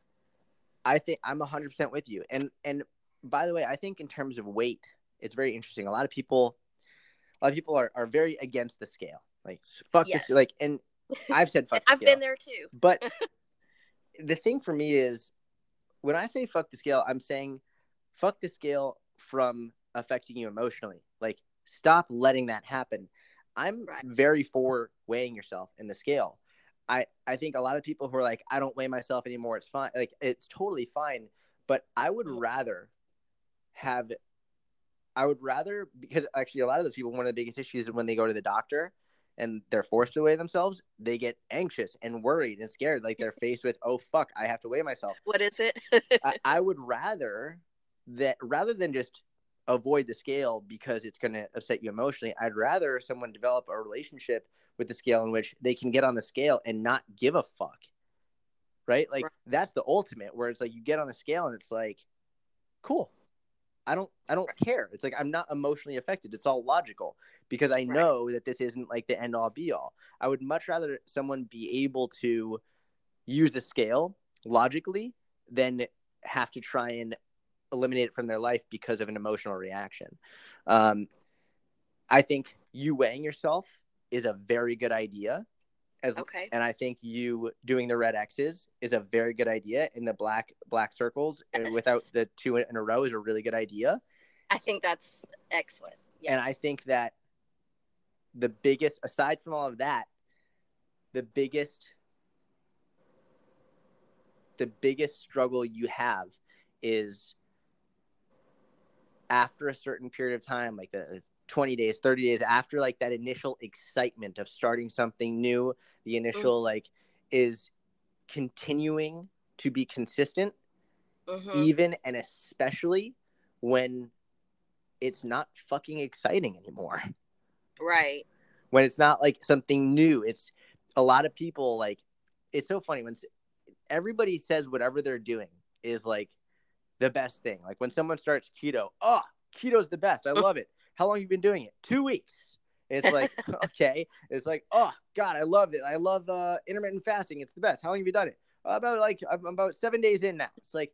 [0.85, 2.23] I think I'm 100% with you.
[2.29, 2.83] And and
[3.23, 4.87] by the way, I think in terms of weight,
[5.19, 5.87] it's very interesting.
[5.87, 6.55] A lot of people
[7.41, 9.21] a lot of people are, are very against the scale.
[9.45, 10.27] Like fuck Yes.
[10.27, 10.79] this like and
[11.31, 12.67] I've said fuck the I've been there too.
[12.73, 13.03] But
[14.19, 15.31] the thing for me is
[16.01, 17.61] when I say fuck the scale, I'm saying
[18.15, 21.03] fuck the scale from affecting you emotionally.
[21.19, 23.07] Like stop letting that happen.
[23.55, 24.03] I'm Right.
[24.05, 26.37] very for weighing yourself in the scale.
[26.89, 29.57] I I think a lot of people who are like I don't weigh myself anymore,
[29.57, 29.91] it's fine.
[29.95, 31.27] Like it's totally fine,
[31.67, 32.41] but I would Mhm.
[32.41, 32.89] rather
[33.73, 34.11] have
[35.15, 37.85] I would rather because actually a lot of those people one of the biggest issues
[37.85, 38.93] is when they go to the doctor
[39.37, 43.03] and they're forced to weigh themselves, they get anxious and worried and scared.
[43.03, 45.17] Like they're faced with, oh fuck, I have to weigh myself.
[45.23, 45.77] What is it?
[46.23, 47.59] I, I would rather
[48.07, 49.23] that rather than just
[49.67, 53.79] avoid the scale because it's going to upset you emotionally, I'd rather someone develop a
[53.79, 54.47] relationship
[54.77, 57.43] with the scale in which they can get on the scale and not give a
[57.43, 57.79] fuck.
[58.87, 59.07] right?
[59.11, 59.31] Like Right.
[59.45, 61.99] that's the ultimate where it's like you get on the scale and it's like,
[62.81, 63.11] cool.
[63.87, 64.89] I don't I don't care.
[64.93, 66.33] It's like I'm not emotionally affected.
[66.33, 67.17] It's all logical
[67.49, 67.95] because I Right.
[67.95, 69.93] know that this isn't like the end all be all.
[70.19, 72.61] I would much rather someone be able to
[73.25, 75.15] use the scale logically
[75.49, 75.85] than
[76.23, 77.15] have to try and
[77.71, 80.17] eliminate it from their life because of an emotional reaction.
[80.67, 81.07] Um,
[82.09, 83.65] I think you weighing yourself
[84.09, 85.45] is a very good idea.
[86.03, 86.49] As Okay.
[86.51, 89.89] and I think you doing the red X's is a very good idea.
[89.93, 91.71] In the black black circles Yes.
[91.71, 94.01] without the two in a row is a really good idea.
[94.49, 95.95] I think that's excellent.
[96.19, 96.31] Yes.
[96.31, 97.13] And I think that
[98.33, 100.05] the biggest, aside from all of that,
[101.13, 101.89] the biggest,
[104.57, 106.27] the biggest struggle you have
[106.81, 107.35] is
[109.31, 113.11] after a certain period of time, like the 20 days, 30 days after like that
[113.11, 115.73] initial excitement of starting something new,
[116.05, 116.89] the initial like
[117.31, 117.71] is
[118.27, 119.27] continuing
[119.57, 120.53] to be consistent
[121.27, 121.55] Mhm.
[121.55, 123.15] even and especially
[123.61, 124.11] when
[124.99, 127.01] it's not fucking exciting anymore.
[127.79, 128.25] right.
[128.69, 130.23] When it's not like something new.
[130.23, 130.51] It's
[130.95, 131.99] a lot of people like
[132.53, 133.15] it's so funny when
[133.89, 135.47] everybody says whatever they're doing
[135.83, 136.29] is like
[137.01, 137.59] the best thing.
[137.65, 139.21] Like when someone starts keto, oh,
[139.57, 140.27] keto's the best.
[140.27, 140.69] I love it.
[140.95, 141.73] How long you been doing it?
[141.83, 142.33] 2 weeks.
[142.89, 143.31] It's like,
[143.65, 144.07] okay.
[144.29, 145.81] It's like, oh god, I love it.
[145.85, 147.41] I love uh intermittent fasting.
[147.41, 147.81] It's the best.
[147.83, 148.37] How long have you done it?
[148.63, 150.49] about like I'm about 7 days in now.
[150.57, 150.93] It's like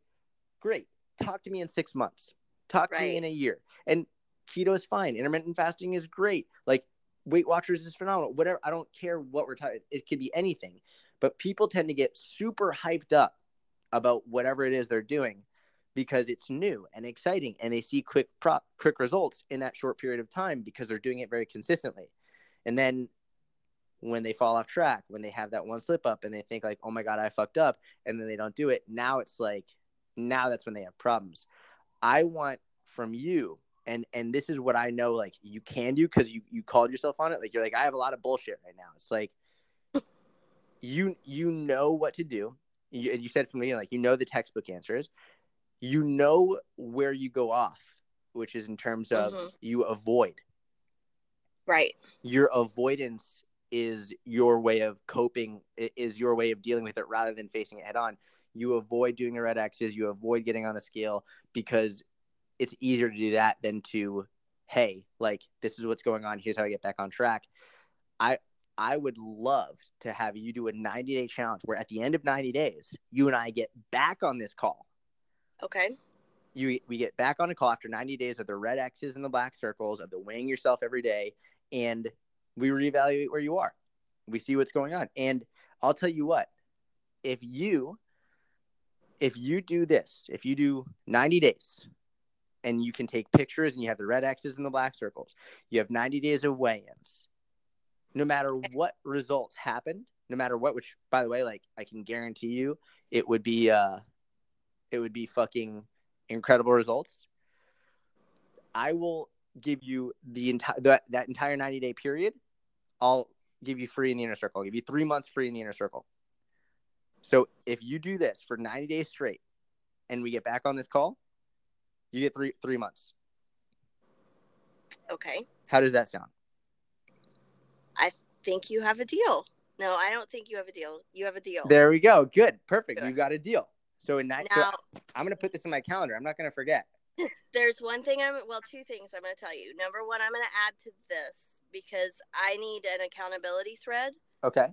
[0.62, 0.88] great.
[1.22, 2.34] Talk to me in 6 months.
[2.70, 3.60] Talk to me in a year.
[3.86, 4.06] And
[4.50, 5.18] keto is fine.
[5.18, 6.48] Intermittent fasting is great.
[6.66, 6.86] Like
[7.26, 8.34] Weight Watchers is phenomenal.
[8.34, 8.60] Whatever.
[8.64, 9.80] I don't care what we're talking.
[9.92, 10.80] It could be anything.
[11.20, 13.36] But people tend to get super hyped up
[13.92, 15.44] about whatever it is they're doing
[15.98, 18.30] because it's new and exciting, and they see quick
[18.78, 22.12] quick results in that short period of time because they're doing it very consistently.
[22.68, 23.10] And then
[24.02, 26.64] when they fall off track, when they have that one slip up, and they think
[26.64, 28.84] like, "Oh my god, I fucked up," and then they don't do it.
[28.88, 29.66] Now it's like,
[30.16, 31.48] now that's when they have problems.
[32.00, 36.08] I want from you and and this is what I know like you can do
[36.08, 38.22] because you you called yourself on it like you're like I have a lot of
[38.22, 39.32] bullshit right now it's like
[40.82, 42.56] you you know what to do
[42.92, 45.10] you, and you said from me like you know the textbook answers
[45.80, 47.80] you know where you go off
[48.34, 49.54] which is in terms of Mhm.
[49.62, 50.42] you avoid
[51.66, 51.96] Right.
[52.22, 57.34] your avoidance is your way of coping is your way of dealing with it rather
[57.34, 58.18] than facing it head on
[58.54, 62.02] you avoid doing the red x's you avoid getting on the scale because
[62.60, 64.26] it's easier to do that than to
[64.68, 67.44] hey like this is what's going on here's how i get back on track
[68.20, 68.38] i
[68.78, 72.16] i would love to have you do a 90 day challenge where at the end
[72.16, 74.87] of 90 days you and i get back on this call
[75.64, 75.98] Okay.
[76.54, 79.24] you we get back on a call after 90 days of the red x's and
[79.24, 81.34] the black circles of the weighing yourself every day
[81.72, 82.10] and
[82.56, 83.74] we reevaluate where you are.
[84.28, 85.10] We see what's going on.
[85.16, 85.46] And
[85.82, 86.50] i'll tell you what
[87.24, 87.98] if you
[89.20, 91.88] if you do this if you do 90 days
[92.64, 95.36] and you can take pictures and you have the red x's and the black circles
[95.70, 97.28] you have 90 days of weigh-ins
[98.14, 102.04] no matter what results happened, no matter what which by the way like i can
[102.04, 102.78] guarantee you
[103.12, 103.98] it would be uh
[104.92, 105.84] it would be fucking
[106.30, 107.28] incredible results.
[108.74, 109.30] I will
[109.60, 112.34] give you the entire that, that entire 90 day period.
[113.02, 113.30] I'll
[113.64, 114.62] give you free in the inner circle.
[114.62, 116.06] I'll give you three months free in the inner circle.
[117.22, 119.42] So if you do this for 90 days straight
[120.10, 121.18] and we get back on this call,
[122.12, 123.14] you get three three months.
[125.12, 125.46] Okay.
[125.66, 126.30] How does that sound?
[127.98, 128.12] I
[128.44, 129.46] think you have a deal.
[129.80, 131.02] No, I don't think you have a deal.
[131.14, 131.64] You have a deal.
[131.68, 132.26] There we go.
[132.26, 132.60] Good.
[132.68, 133.00] Perfect.
[133.00, 133.08] Good.
[133.08, 133.68] You got a deal.
[134.00, 134.72] So in nine, so
[135.16, 136.16] I'm gonna put this in my calendar.
[136.16, 136.86] I'm not gonna forget.
[137.54, 139.76] there's one thing I'm well, two things I'm going to tell you.
[139.76, 144.68] Number one, I'm going to add to this because I need an accountability thread Okay.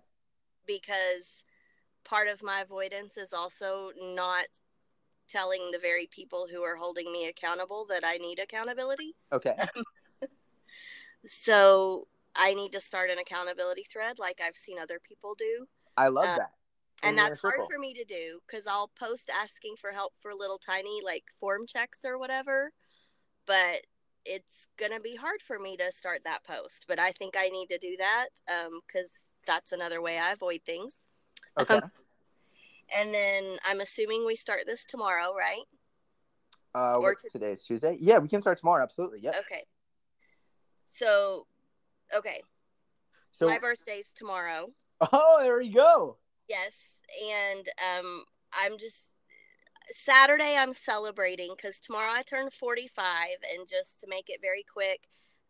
[0.66, 1.43] because
[2.05, 4.45] part of my avoidance is also not
[5.27, 9.14] telling the very people who are holding me accountable that I need accountability.
[9.33, 9.57] Okay.
[11.27, 12.07] So
[12.37, 15.66] I need to start an accountability thread like I've seen other people do.
[15.97, 16.51] I love Uh, that.
[17.05, 20.59] And that's hard for me to do because I'll post asking for help for little
[20.59, 22.73] tiny like form checks or whatever,
[23.47, 23.87] but
[24.25, 26.87] it's gonna be hard for me to start that post.
[26.89, 28.29] But I think I need to do that
[28.87, 29.11] because
[29.47, 30.95] that's another way I avoid things.
[31.61, 31.81] Okay.
[32.97, 35.63] And then I'm assuming we start this tomorrow, right?
[36.75, 37.97] Uh, or what's to- today's Tuesday?
[38.01, 38.83] Yeah, we can start tomorrow.
[38.83, 39.21] Absolutely.
[39.21, 39.39] Yeah.
[39.41, 39.65] Okay.
[40.87, 41.47] So,
[42.15, 42.43] okay,
[43.33, 44.69] So, my birthday's tomorrow.
[45.13, 46.19] oh, there we go.
[46.49, 46.73] Yes,
[47.23, 49.03] and um, I'm just
[49.91, 50.57] Saturday.
[50.57, 55.01] I'm celebrating because tomorrow I turn 45, and just to make it very quick,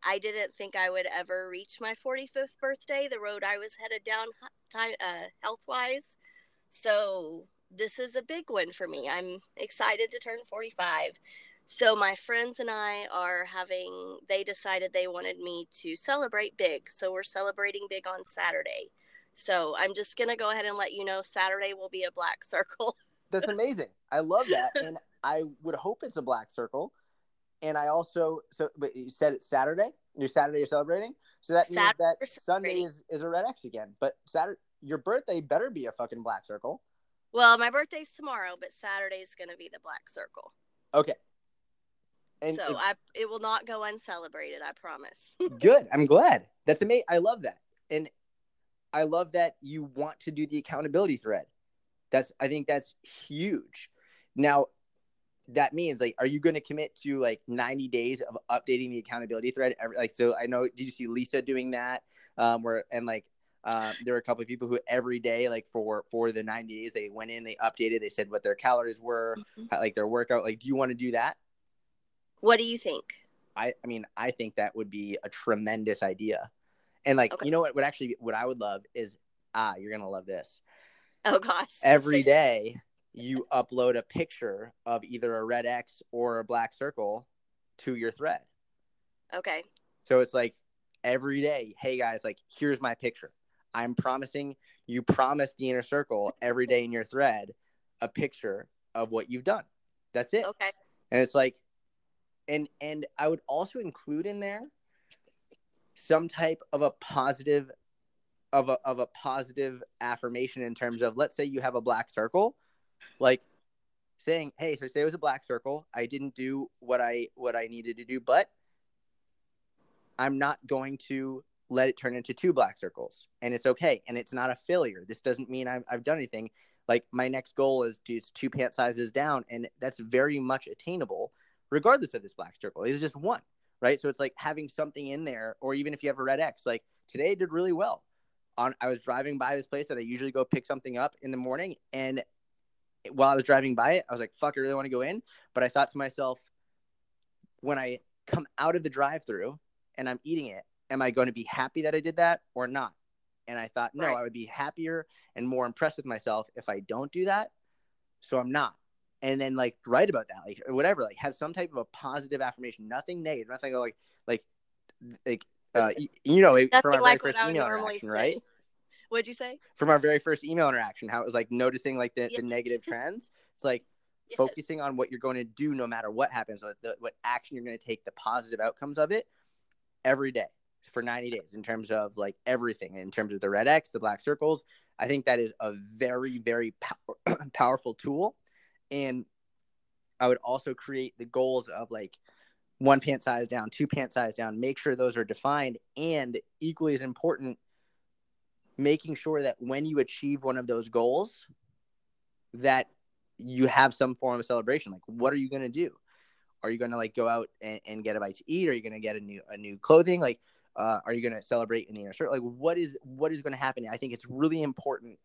[0.05, 3.09] I didn't think I would ever reach my 45th birthday.
[3.11, 4.27] The road I was headed down,
[4.73, 6.19] time uh, health wise.
[6.71, 9.09] So this is a big one for me.
[9.09, 11.13] I'm excited to turn 45.
[11.67, 16.91] So my friends and I are having they decided they wanted me to celebrate big.
[16.91, 18.91] So we're celebrating big on Saturday.
[19.35, 22.13] So I'm just going to go ahead and let you know Saturday will be a
[22.13, 22.97] black circle.
[23.31, 23.89] That's amazing.
[24.13, 26.93] I love that and I would hope it's a black circle.
[27.63, 29.89] And I also so but you said it's Saturday?
[30.17, 31.15] Your Saturday you're celebrating?
[31.41, 33.95] So that means Saturday that Sunday is, is a red X again.
[34.01, 36.83] But Saturday your birthday better be a fucking black circle.
[37.33, 40.53] Well, my birthday's tomorrow, but Saturday's going to be the black circle.
[40.93, 41.15] Okay.
[42.43, 45.33] And so if- I it will not go uncelebrated, I promise.
[45.61, 45.89] good.
[45.93, 46.47] I'm glad.
[46.67, 47.05] That's amazing.
[47.09, 47.59] I love that.
[47.91, 48.09] And
[48.95, 51.47] I love that you want to do the accountability thread.
[52.11, 53.91] That's I think that's huge.
[54.37, 54.67] Now
[55.49, 58.99] that means like are you going to commit to like 90 days of updating the
[58.99, 62.03] accountability thread every, like so I know did you see Lisa doing that
[62.39, 63.27] um where and like
[63.63, 66.83] uh, there were a couple of people who every day like for for the 90
[66.83, 69.37] days they went in they updated they said what their calories were
[69.71, 71.37] how- like their workout like do you want to do that
[72.41, 73.05] What do you think?
[73.57, 76.51] I, I mean, I think that would be a tremendous idea.
[77.05, 77.47] And like, Okay.
[77.47, 79.17] you know what would actually what I would love is
[79.55, 80.61] ah, you're gonna love this.
[81.25, 81.79] Oh gosh.
[81.83, 82.81] Every day
[83.13, 87.27] you upload a picture of either a red X or a black circle
[87.79, 88.41] to your thread.
[89.33, 89.63] Okay.
[90.05, 90.55] So it's like
[91.03, 93.33] every day, hey guys, like here's my picture.
[93.73, 97.53] I'm promising you promise the inner circle every day in your thread
[98.01, 99.65] a picture of what you've done.
[100.13, 100.45] That's it.
[100.45, 100.71] Okay.
[101.11, 101.57] and it's like
[102.47, 104.61] and and i would also include in there
[105.95, 107.71] some type of a positive
[108.53, 112.11] of a, of a positive affirmation in terms of let's say you have a black
[112.11, 112.55] circle
[113.19, 113.41] like
[114.19, 115.87] saying hey so say it was a black circle.
[115.95, 118.49] I didn't do what i what i needed to do but
[120.19, 124.19] i'm not going to let it turn into two black circles and it's okay and
[124.19, 125.05] it's not a failure.
[125.07, 126.51] This doesn't mean i've, I've done anything.
[126.87, 131.33] Like my next goal is to two pant sizes down and that's very much attainable
[131.71, 132.85] regardless of this black circle.
[132.85, 133.41] It's just one
[133.81, 134.01] right?
[134.01, 136.65] So it's like having something in there or even if you have a red x
[136.67, 138.03] like today I did really well.
[138.57, 141.33] On i was driving by this place that i usually go pick something up in
[141.33, 142.23] the morning and
[143.11, 145.01] while i was driving by it i was like fuck i really want to go
[145.01, 145.23] in.
[145.55, 146.39] But i thought to myself
[147.61, 149.59] when i come out of the drive through
[149.99, 152.69] and i'm eating it am i going to be happy that i did that or
[152.69, 152.93] not?
[153.49, 154.17] And i thought no Right.
[154.17, 157.51] i would be happier and more impressed with myself if i don't do that.
[158.21, 158.77] So i'm not
[159.25, 161.85] and then like write about that like or whatever like have some type of a
[161.87, 163.97] positive affirmation nothing negative nothing like
[164.29, 164.45] like
[165.27, 165.45] like
[165.75, 168.13] uh you, you know from our like very first email interaction say.
[168.15, 168.37] right
[169.09, 169.59] What'd you say?
[169.77, 172.33] from our very first email interaction how it was like noticing like the, Yes.
[172.37, 173.83] the negative trends it's like
[174.31, 174.37] Yes.
[174.39, 177.57] focusing on what you're going to do no matter what happens what, the, what action
[177.57, 179.27] you're going to take the positive outcomes of it
[180.05, 180.47] every day
[180.93, 183.99] for 90 days in terms of like everything in terms of the red x the
[183.99, 184.65] black circles
[184.99, 187.17] i think that is a very very pow-
[187.53, 188.35] powerful tool
[188.95, 189.25] and
[190.21, 192.17] i would also create the goals of like
[192.79, 196.95] one pant size down two pant size down make sure those are defined and equally
[196.95, 197.59] as important
[198.77, 201.47] making sure that when you achieve one of those goals
[202.55, 202.89] that
[203.39, 204.93] you have some form of celebration.
[204.93, 205.91] Like what are you going to do?
[206.63, 208.69] Are you going to like go out and, and get a bite to eat?
[208.69, 210.21] Are you going to get a new a new clothing?
[210.21, 210.41] Like
[210.77, 212.33] uh, are you going to celebrate in the inner circle?
[212.33, 213.87] Like what is what is going to happen?
[213.91, 215.19] I think it's really important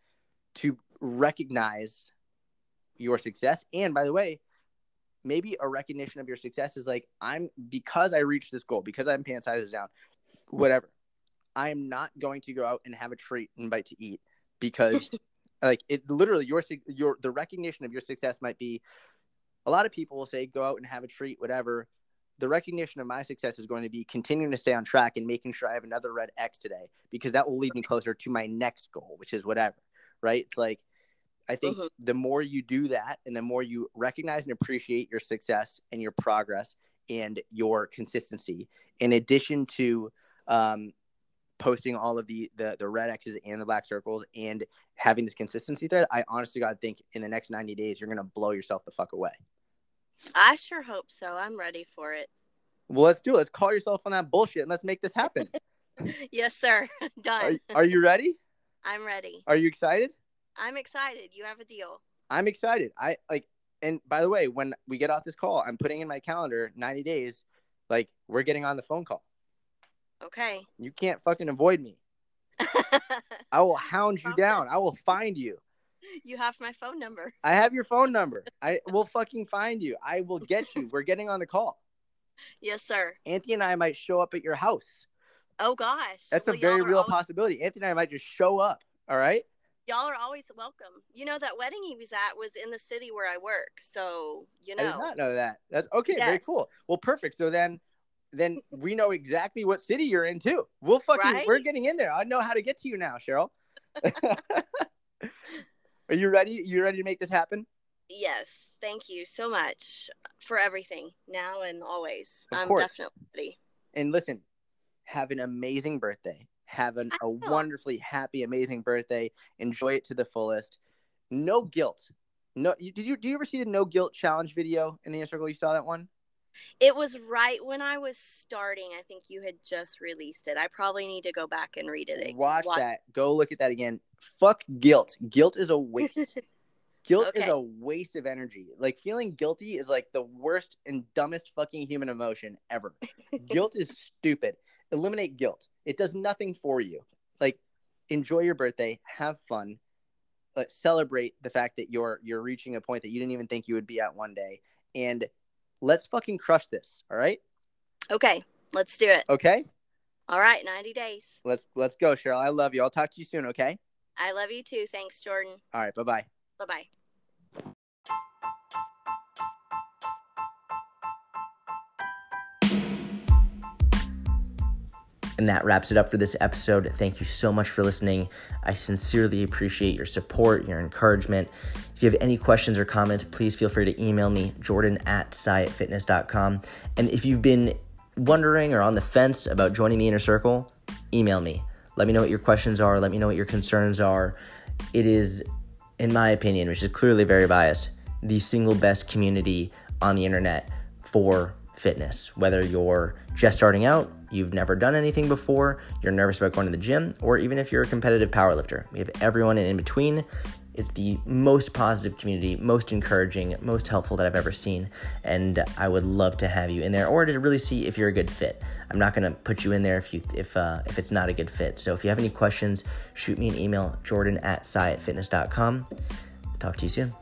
[0.56, 2.12] to recognize
[3.00, 3.66] your success.
[3.74, 4.40] And by the way
[5.24, 9.08] maybe a recognition of your success is like i'm because i reached this goal because
[9.08, 9.88] i'm pant sizes down
[10.50, 10.90] whatever
[11.56, 14.22] i'm not going to go out and have a treat and bite to eat
[14.60, 15.10] because
[15.62, 18.82] like it literally your your the recognition of your success might be
[19.66, 21.86] a lot of people will say go out and have a treat whatever.
[22.40, 25.28] The recognition of my success is going to be continuing to stay on track and
[25.28, 28.30] making sure i have another red x today because that will lead me closer to
[28.30, 29.76] my next goal which is whatever
[30.22, 30.46] right?
[30.46, 30.80] It's like
[31.50, 31.90] i think Mhm.
[32.00, 36.02] the more you do that and the more you recognize and appreciate your success and
[36.02, 36.76] your progress
[37.10, 38.68] and your consistency
[39.00, 40.12] in addition to
[40.48, 40.94] um,
[41.58, 44.64] posting all of the, the the red x's and the black circles and
[44.96, 48.24] having this consistency thread i honestly god think in the next 90 days you're gonna
[48.24, 49.32] blow yourself the fuck away
[50.36, 51.28] I sure hope so.
[51.28, 52.30] I'm ready for it.
[52.90, 55.50] well let's do it let's call yourself on that bullshit and let's make this happen
[56.32, 56.88] Yes, sir.
[57.02, 57.60] are, Done.
[57.76, 58.38] are you ready
[58.86, 59.44] I'm ready.
[59.48, 60.12] are you excited
[60.60, 61.30] I'm excited.
[61.34, 62.02] You have a deal.
[62.30, 63.48] i'm excited i like
[63.82, 66.72] and by the way when we get off this call i'm putting in my calendar
[66.76, 67.44] 90 days
[67.90, 69.24] like we're getting on the phone call
[70.24, 70.62] Okay.
[70.78, 71.98] you can't fucking avoid me
[73.52, 75.58] i will hound you down i will find you
[76.24, 77.34] you have my phone number.
[77.44, 78.46] I have your phone number.
[78.62, 79.98] I will fucking find you.
[80.04, 80.88] I will get you.
[80.92, 81.82] We're getting on the call.
[82.62, 83.16] Yes, sir.
[83.26, 85.08] Anthony and I might show up at your house.
[85.60, 86.24] Oh gosh.
[86.32, 87.62] That's Well, a very real possibility.
[87.62, 88.82] Anthony and I might just show up.
[89.10, 89.44] All right.
[89.90, 91.02] Y'all are always welcome.
[91.14, 94.46] You know that wedding he was at was in the city where I work, so
[94.62, 94.84] you know.
[94.84, 95.58] I did not know that.
[95.72, 96.16] That's okay.
[96.16, 96.70] Very cool.
[96.88, 97.38] Well, perfect.
[97.38, 97.80] So then,
[98.32, 100.68] then we know exactly what city you're in too.
[100.80, 101.48] We'll fucking Right?
[101.48, 102.12] we're getting in there.
[102.12, 103.50] I know how to get to you now, Cheryl.
[106.10, 106.62] Are you ready?
[106.64, 107.66] You ready to make this happen?
[108.10, 108.48] Yes,
[108.82, 110.10] thank you so much
[110.40, 112.48] for everything now and always.
[112.52, 112.84] Of I'm course.
[112.84, 113.60] definitely.
[113.96, 114.42] And listen,
[115.06, 116.48] have an amazing birthday.
[116.70, 119.32] Have an, I a wonderfully happy, amazing birthday.
[119.58, 120.78] Enjoy it to the fullest.
[121.32, 122.10] No guilt.
[122.56, 125.18] No, you, did you do you ever see the no guilt challenge video in the
[125.20, 125.48] inner circle?
[125.48, 126.10] You saw that one?
[126.80, 128.92] It was right when I was starting.
[128.98, 130.58] I think you had just released it.
[130.58, 132.36] I probably need to go back and read it.
[132.36, 133.00] Watch Wa- that.
[133.14, 134.00] Go look at that again.
[134.40, 135.18] Fuck guilt.
[135.28, 136.40] Guilt is a waste.
[137.06, 138.68] Guilt is a waste of energy.
[138.78, 142.94] Like feeling guilty is like the worst and dumbest fucking human emotion ever.
[143.48, 144.56] guilt is stupid.
[144.92, 145.68] Eliminate guilt.
[145.86, 147.02] It does nothing for you.
[147.40, 147.60] Like
[148.10, 149.78] enjoy your birthday, have fun,
[150.56, 153.68] uh, celebrate the fact that you're you're reaching a point that you didn't even think
[153.68, 154.62] you would be at one day,
[154.96, 155.26] and
[155.82, 157.04] let's fucking crush this.
[157.12, 157.40] All right?
[158.12, 159.24] Okay, let's do it.
[159.30, 159.66] Okay?
[160.28, 161.26] All right, 90 days.
[161.44, 162.40] Let's let's go, Cheryl.
[162.40, 162.84] I love you.
[162.84, 163.48] I'll talk to you soon.
[163.48, 163.80] Okay?
[164.18, 164.86] I love you too.
[164.92, 165.54] Thanks, Jordan.
[165.74, 165.96] All right.
[165.96, 166.26] Bye bye.
[166.60, 166.99] Bye bye.
[175.40, 176.92] And that wraps it up for this episode.
[176.98, 178.28] Thank you so much for listening.
[178.62, 181.48] I sincerely appreciate your support, your encouragement.
[181.96, 185.32] If you have any questions or comments, please feel free to email me, jordan at
[185.32, 186.62] syattfitness.com.
[186.98, 187.74] And if you've been
[188.18, 190.70] wondering or on the fence about joining the inner circle,
[191.14, 191.64] email me.
[191.96, 193.00] Let me know what your questions are.
[193.00, 194.34] Let me know what your concerns are.
[194.92, 195.42] It is,
[196.00, 199.72] in my opinion, which is clearly very biased, the single best community
[200.02, 200.70] on the internet
[201.00, 202.36] for fitness.
[202.36, 206.72] Whether you're just starting out, you've never done anything before, you're nervous about going to
[206.72, 210.24] the gym, or even if you're a competitive powerlifter, we have everyone in between.
[210.76, 214.90] It's the most positive community, most encouraging, most helpful that I've ever seen,
[215.26, 218.08] and I would love to have you in there, or to really see if you're
[218.08, 218.62] a good fit.
[218.90, 221.28] I'm not going to put you in there if you if uh, if it's not
[221.28, 221.80] a good fit.
[221.80, 225.86] So if you have any questions, shoot me an email, jordan at syattfitness.com.
[226.60, 227.19] Talk to you soon.